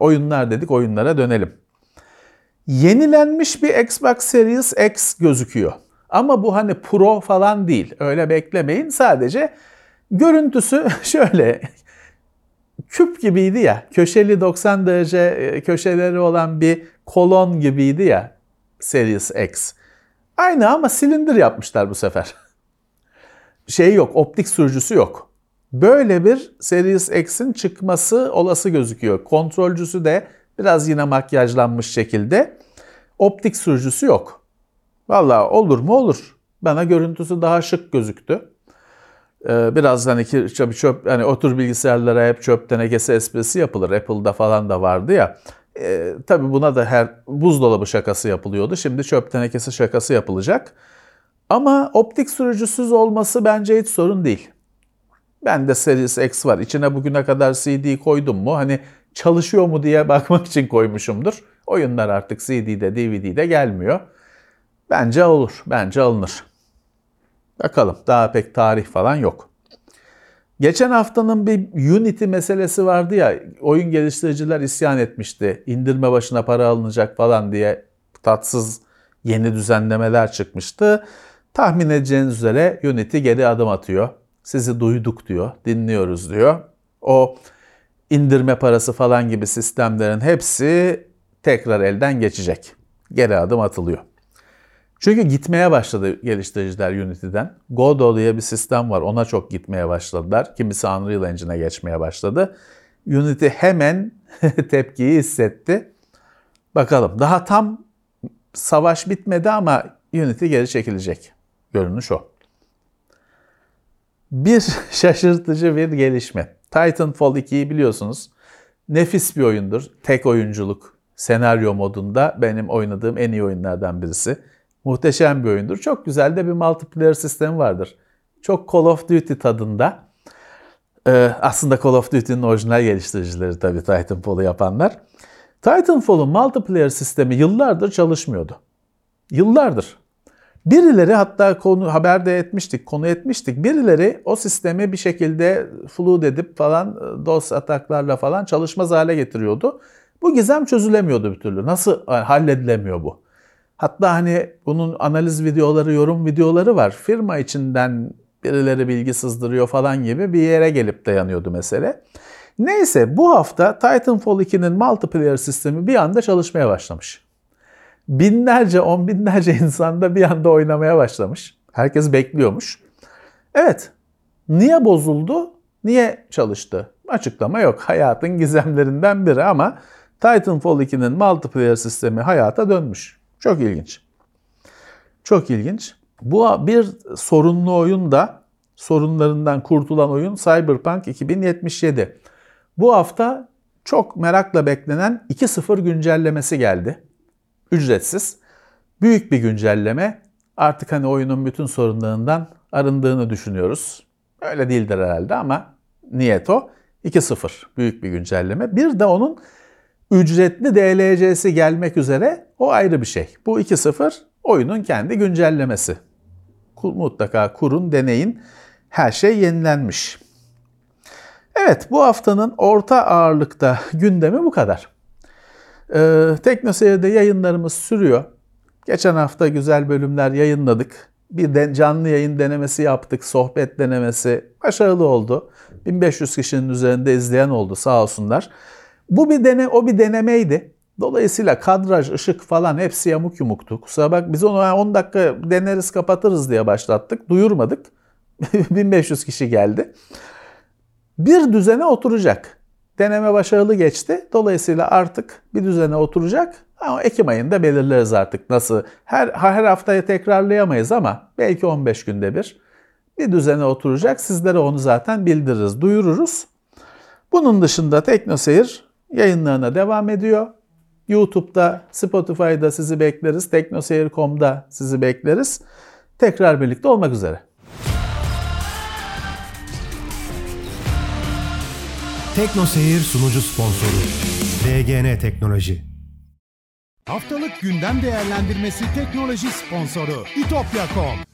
Oyunlar 0.00 0.50
dedik 0.50 0.70
oyunlara 0.70 1.18
dönelim. 1.18 1.52
Yenilenmiş 2.66 3.62
bir 3.62 3.78
Xbox 3.78 4.18
Series 4.18 4.72
X 4.72 5.14
gözüküyor. 5.14 5.72
Ama 6.08 6.42
bu 6.42 6.54
hani 6.54 6.74
pro 6.74 7.20
falan 7.20 7.68
değil. 7.68 7.94
Öyle 8.00 8.30
beklemeyin. 8.30 8.88
Sadece 8.88 9.54
görüntüsü 10.10 10.86
şöyle 11.02 11.60
küp 12.88 13.20
gibiydi 13.20 13.58
ya. 13.58 13.86
Köşeli 13.92 14.40
90 14.40 14.86
derece 14.86 15.18
e, 15.18 15.60
köşeleri 15.60 16.18
olan 16.18 16.60
bir 16.60 16.82
kolon 17.06 17.60
gibiydi 17.60 18.02
ya 18.02 18.33
Series 18.84 19.30
X. 19.30 19.72
Aynı 20.36 20.70
ama 20.70 20.88
silindir 20.88 21.34
yapmışlar 21.34 21.90
bu 21.90 21.94
sefer. 21.94 22.34
Şey 23.66 23.94
yok, 23.94 24.16
optik 24.16 24.48
sürücüsü 24.48 24.94
yok. 24.94 25.30
Böyle 25.72 26.24
bir 26.24 26.54
Series 26.60 27.08
X'in 27.08 27.52
çıkması 27.52 28.32
olası 28.32 28.68
gözüküyor. 28.68 29.24
Kontrolcüsü 29.24 30.04
de 30.04 30.26
biraz 30.58 30.88
yine 30.88 31.04
makyajlanmış 31.04 31.86
şekilde. 31.86 32.58
Optik 33.18 33.56
sürücüsü 33.56 34.06
yok. 34.06 34.46
Valla 35.08 35.50
olur 35.50 35.78
mu 35.78 35.96
olur. 35.96 36.36
Bana 36.62 36.84
görüntüsü 36.84 37.42
daha 37.42 37.62
şık 37.62 37.92
gözüktü. 37.92 38.50
Ee, 39.48 39.74
biraz 39.74 40.06
hani 40.06 40.26
çöp, 40.54 40.76
çöp 40.76 41.10
hani 41.10 41.24
otur 41.24 41.58
bilgisayarlara 41.58 42.28
hep 42.28 42.42
çöp 42.42 42.68
tenekesi 42.68 43.12
esprisi 43.12 43.58
yapılır. 43.58 43.90
Apple'da 43.90 44.32
falan 44.32 44.68
da 44.68 44.80
vardı 44.80 45.12
ya. 45.12 45.38
E, 45.80 46.14
tabii 46.26 46.52
buna 46.52 46.74
da 46.76 46.84
her 46.84 47.14
buzdolabı 47.26 47.86
şakası 47.86 48.28
yapılıyordu. 48.28 48.76
Şimdi 48.76 49.04
çöp 49.04 49.30
tenekesi 49.30 49.72
şakası 49.72 50.12
yapılacak. 50.12 50.74
Ama 51.50 51.90
optik 51.94 52.30
sürücüsüz 52.30 52.92
olması 52.92 53.44
bence 53.44 53.80
hiç 53.80 53.88
sorun 53.88 54.24
değil. 54.24 54.50
Ben 55.44 55.68
de 55.68 55.74
Series 55.74 56.18
X 56.18 56.46
var. 56.46 56.58
İçine 56.58 56.94
bugüne 56.94 57.24
kadar 57.24 57.54
CD 57.54 57.98
koydum 57.98 58.36
mu? 58.36 58.56
Hani 58.56 58.80
çalışıyor 59.14 59.66
mu 59.66 59.82
diye 59.82 60.08
bakmak 60.08 60.46
için 60.46 60.66
koymuşumdur. 60.68 61.44
Oyunlar 61.66 62.08
artık 62.08 62.40
CD'de, 62.40 62.96
DVD'de 62.96 63.46
gelmiyor. 63.46 64.00
Bence 64.90 65.24
olur, 65.24 65.62
bence 65.66 66.00
alınır. 66.00 66.44
Bakalım 67.62 67.96
daha 68.06 68.32
pek 68.32 68.54
tarih 68.54 68.84
falan 68.84 69.16
yok. 69.16 69.50
Geçen 70.60 70.90
haftanın 70.90 71.46
bir 71.46 71.90
Unity 71.90 72.24
meselesi 72.24 72.86
vardı 72.86 73.14
ya, 73.14 73.34
oyun 73.60 73.90
geliştiriciler 73.90 74.60
isyan 74.60 74.98
etmişti. 74.98 75.62
İndirme 75.66 76.12
başına 76.12 76.44
para 76.44 76.66
alınacak 76.66 77.16
falan 77.16 77.52
diye 77.52 77.84
tatsız 78.22 78.80
yeni 79.24 79.52
düzenlemeler 79.52 80.32
çıkmıştı. 80.32 81.04
Tahmin 81.54 81.90
edeceğiniz 81.90 82.34
üzere 82.34 82.80
Unity 82.84 83.18
geri 83.18 83.46
adım 83.46 83.68
atıyor. 83.68 84.08
Sizi 84.42 84.80
duyduk 84.80 85.26
diyor, 85.28 85.50
dinliyoruz 85.66 86.30
diyor. 86.30 86.60
O 87.00 87.36
indirme 88.10 88.58
parası 88.58 88.92
falan 88.92 89.28
gibi 89.28 89.46
sistemlerin 89.46 90.20
hepsi 90.20 91.06
tekrar 91.42 91.80
elden 91.80 92.20
geçecek. 92.20 92.72
Geri 93.12 93.36
adım 93.36 93.60
atılıyor. 93.60 93.98
Çünkü 95.04 95.22
gitmeye 95.22 95.70
başladı 95.70 96.20
geliştiriciler 96.22 96.92
Unity'den. 96.92 97.54
Godot 97.70 98.16
diye 98.16 98.36
bir 98.36 98.40
sistem 98.40 98.90
var. 98.90 99.00
Ona 99.00 99.24
çok 99.24 99.50
gitmeye 99.50 99.88
başladılar. 99.88 100.56
Kimisi 100.56 100.86
Unreal 100.86 101.24
Engine'e 101.24 101.58
geçmeye 101.58 102.00
başladı. 102.00 102.56
Unity 103.06 103.46
hemen 103.46 104.12
tepkiyi 104.70 105.18
hissetti. 105.18 105.92
Bakalım 106.74 107.18
daha 107.18 107.44
tam 107.44 107.84
savaş 108.54 109.08
bitmedi 109.08 109.50
ama 109.50 109.84
Unity 110.14 110.46
geri 110.46 110.68
çekilecek. 110.68 111.32
Görünüş 111.72 112.12
o. 112.12 112.28
Bir 114.32 114.64
şaşırtıcı 114.90 115.76
bir 115.76 115.88
gelişme. 115.88 116.56
Titanfall 116.70 117.36
2'yi 117.36 117.70
biliyorsunuz. 117.70 118.30
Nefis 118.88 119.36
bir 119.36 119.42
oyundur. 119.42 119.82
Tek 120.02 120.26
oyunculuk 120.26 120.98
senaryo 121.16 121.74
modunda 121.74 122.38
benim 122.38 122.68
oynadığım 122.68 123.18
en 123.18 123.32
iyi 123.32 123.44
oyunlardan 123.44 124.02
birisi. 124.02 124.53
Muhteşem 124.84 125.44
bir 125.44 125.48
oyundur. 125.48 125.76
Çok 125.76 126.04
güzel 126.04 126.36
de 126.36 126.46
bir 126.46 126.52
multiplayer 126.52 127.14
sistemi 127.14 127.58
vardır. 127.58 127.94
Çok 128.42 128.72
Call 128.72 128.84
of 128.84 129.08
Duty 129.08 129.34
tadında. 129.34 129.98
Ee, 131.06 131.30
aslında 131.40 131.78
Call 131.82 131.94
of 131.94 132.12
Duty'nin 132.12 132.42
orijinal 132.42 132.82
geliştiricileri 132.82 133.58
tabii 133.58 133.78
Titanfall'u 133.78 134.42
yapanlar. 134.42 134.98
Titanfall'un 135.62 136.28
multiplayer 136.28 136.88
sistemi 136.88 137.34
yıllardır 137.34 137.90
çalışmıyordu. 137.90 138.56
Yıllardır. 139.30 139.96
Birileri 140.66 141.14
hatta 141.14 141.58
konu 141.58 141.94
haberde 141.94 142.38
etmiştik, 142.38 142.86
konu 142.86 143.06
etmiştik. 143.06 143.64
Birileri 143.64 144.22
o 144.24 144.36
sistemi 144.36 144.92
bir 144.92 144.96
şekilde 144.96 145.70
flood 145.88 146.22
edip 146.22 146.58
falan 146.58 146.96
DOS 147.26 147.52
ataklarla 147.52 148.16
falan 148.16 148.44
çalışmaz 148.44 148.90
hale 148.90 149.14
getiriyordu. 149.14 149.80
Bu 150.22 150.34
gizem 150.34 150.64
çözülemiyordu 150.64 151.32
bir 151.32 151.40
türlü. 151.40 151.66
Nasıl 151.66 152.06
halledilemiyor 152.06 153.02
bu? 153.02 153.23
Hatta 153.76 154.12
hani 154.12 154.50
bunun 154.66 154.96
analiz 154.98 155.44
videoları, 155.44 155.92
yorum 155.92 156.26
videoları 156.26 156.76
var. 156.76 156.90
Firma 156.90 157.38
içinden 157.38 158.10
birileri 158.44 158.88
bilgi 158.88 159.14
sızdırıyor 159.14 159.66
falan 159.66 160.04
gibi 160.04 160.32
bir 160.32 160.42
yere 160.42 160.70
gelip 160.70 161.06
dayanıyordu 161.06 161.50
mesele. 161.50 162.00
Neyse 162.58 163.16
bu 163.16 163.30
hafta 163.30 163.78
Titanfall 163.78 164.40
2'nin 164.40 164.72
multiplayer 164.72 165.36
sistemi 165.36 165.86
bir 165.86 165.94
anda 165.94 166.22
çalışmaya 166.22 166.68
başlamış. 166.68 167.24
Binlerce, 168.08 168.80
on 168.80 169.08
binlerce 169.08 169.54
insanda 169.62 170.14
bir 170.14 170.22
anda 170.22 170.50
oynamaya 170.50 170.96
başlamış. 170.96 171.58
Herkes 171.72 172.12
bekliyormuş. 172.12 172.80
Evet. 173.54 173.90
Niye 174.48 174.84
bozuldu? 174.84 175.50
Niye 175.84 176.26
çalıştı? 176.30 176.90
Açıklama 177.08 177.60
yok. 177.60 177.80
Hayatın 177.86 178.38
gizemlerinden 178.38 179.26
biri 179.26 179.44
ama 179.44 179.78
Titanfall 180.20 180.80
2'nin 180.80 181.12
multiplayer 181.12 181.76
sistemi 181.76 182.20
hayata 182.20 182.68
dönmüş. 182.68 183.23
Çok 183.44 183.60
ilginç. 183.60 184.00
Çok 185.24 185.50
ilginç. 185.50 185.94
Bu 186.22 186.66
bir 186.66 186.86
sorunlu 187.16 187.76
oyun 187.76 188.12
da 188.12 188.42
sorunlarından 188.76 189.62
kurtulan 189.62 190.10
oyun 190.10 190.34
Cyberpunk 190.34 191.08
2077. 191.08 192.20
Bu 192.78 192.94
hafta 192.94 193.48
çok 193.84 194.16
merakla 194.16 194.66
beklenen 194.66 195.26
2.0 195.30 195.80
güncellemesi 195.80 196.58
geldi. 196.58 197.02
Ücretsiz. 197.72 198.38
Büyük 199.00 199.32
bir 199.32 199.38
güncelleme. 199.38 200.22
Artık 200.56 200.92
hani 200.92 201.06
oyunun 201.06 201.46
bütün 201.46 201.66
sorunlarından 201.66 202.48
arındığını 202.72 203.30
düşünüyoruz. 203.30 204.06
Öyle 204.40 204.68
değildir 204.68 204.98
herhalde 204.98 205.34
ama 205.34 205.74
niyet 206.12 206.50
o. 206.50 206.70
2.0 207.04 207.62
büyük 207.76 208.02
bir 208.02 208.08
güncelleme. 208.08 208.76
Bir 208.76 208.98
de 208.98 209.04
onun 209.04 209.38
ücretli 210.14 210.74
DLC'si 210.74 211.54
gelmek 211.54 211.96
üzere 211.96 212.46
o 212.58 212.70
ayrı 212.70 213.00
bir 213.00 213.06
şey. 213.06 213.28
Bu 213.46 213.60
2.0 213.60 214.12
oyunun 214.42 214.82
kendi 214.82 215.18
güncellemesi. 215.18 215.96
Mutlaka 216.82 217.52
kurun, 217.52 217.92
deneyin. 217.92 218.40
Her 218.88 219.12
şey 219.12 219.38
yenilenmiş. 219.38 220.18
Evet 221.56 221.88
bu 221.90 222.02
haftanın 222.02 222.54
orta 222.58 223.06
ağırlıkta 223.06 223.78
gündemi 223.92 224.44
bu 224.44 224.50
kadar. 224.50 224.88
Ee, 225.94 226.30
Teknoseyir'de 226.42 227.08
yayınlarımız 227.08 227.72
sürüyor. 227.72 228.24
Geçen 228.86 229.14
hafta 229.14 229.48
güzel 229.48 229.88
bölümler 229.88 230.30
yayınladık. 230.30 231.08
Bir 231.30 231.54
de 231.54 231.74
canlı 231.74 232.08
yayın 232.08 232.38
denemesi 232.38 232.82
yaptık, 232.82 233.24
sohbet 233.24 233.78
denemesi. 233.78 234.44
Başarılı 234.64 235.04
oldu. 235.04 235.50
1500 235.86 236.36
kişinin 236.36 236.68
üzerinde 236.68 237.14
izleyen 237.14 237.48
oldu 237.48 237.74
sağ 237.74 238.02
olsunlar. 238.02 238.50
Bu 239.10 239.30
bir 239.30 239.44
dene, 239.44 239.68
o 239.68 239.86
bir 239.86 239.98
denemeydi. 239.98 240.74
Dolayısıyla 241.00 241.60
kadraj, 241.60 242.12
ışık 242.12 242.42
falan 242.42 242.78
hepsi 242.78 243.08
yamuk 243.08 243.40
yumuktu. 243.40 243.80
Kusura 243.80 244.12
bak 244.12 244.32
biz 244.32 244.44
onu 244.44 244.74
10 244.74 244.94
dakika 244.94 245.34
deneriz 245.50 245.90
kapatırız 245.90 246.50
diye 246.50 246.66
başlattık. 246.66 247.28
Duyurmadık. 247.28 247.86
1500 248.70 249.24
kişi 249.24 249.48
geldi. 249.48 249.92
Bir 251.18 251.52
düzene 251.52 251.84
oturacak. 251.84 252.58
Deneme 252.98 253.32
başarılı 253.32 253.74
geçti. 253.74 254.28
Dolayısıyla 254.32 254.88
artık 254.88 255.42
bir 255.54 255.64
düzene 255.64 255.96
oturacak. 255.96 256.54
Ama 256.80 257.02
Ekim 257.02 257.28
ayında 257.28 257.62
belirleriz 257.62 258.12
artık 258.12 258.50
nasıl. 258.50 258.82
Her, 259.04 259.28
her 259.28 259.64
haftaya 259.64 260.04
tekrarlayamayız 260.04 260.92
ama 260.92 261.28
belki 261.38 261.66
15 261.66 262.04
günde 262.04 262.34
bir 262.34 262.60
bir 263.18 263.32
düzene 263.32 263.64
oturacak. 263.64 264.20
Sizlere 264.20 264.58
onu 264.58 264.78
zaten 264.78 265.26
bildiririz, 265.26 265.80
duyururuz. 265.80 266.46
Bunun 267.32 267.62
dışında 267.62 268.00
TeknoSeyir 268.02 268.84
yayınlarına 269.14 269.74
devam 269.74 270.08
ediyor. 270.08 270.46
YouTube'da, 271.08 271.82
Spotify'da 271.92 272.70
sizi 272.70 273.00
bekleriz. 273.00 273.50
Teknoseyir.com'da 273.50 274.66
sizi 274.70 275.00
bekleriz. 275.00 275.60
Tekrar 276.18 276.60
birlikte 276.60 276.88
olmak 276.88 277.12
üzere. 277.12 277.40
Tekno 282.36 282.66
Seyir 282.66 283.00
sunucu 283.00 283.40
sponsoru 283.40 284.00
DGN 284.64 285.18
Teknoloji. 285.18 285.84
Haftalık 287.06 287.60
gündem 287.60 288.02
değerlendirmesi 288.02 288.84
teknoloji 288.94 289.46
sponsoru 289.50 290.24
itopya.com. 290.36 291.33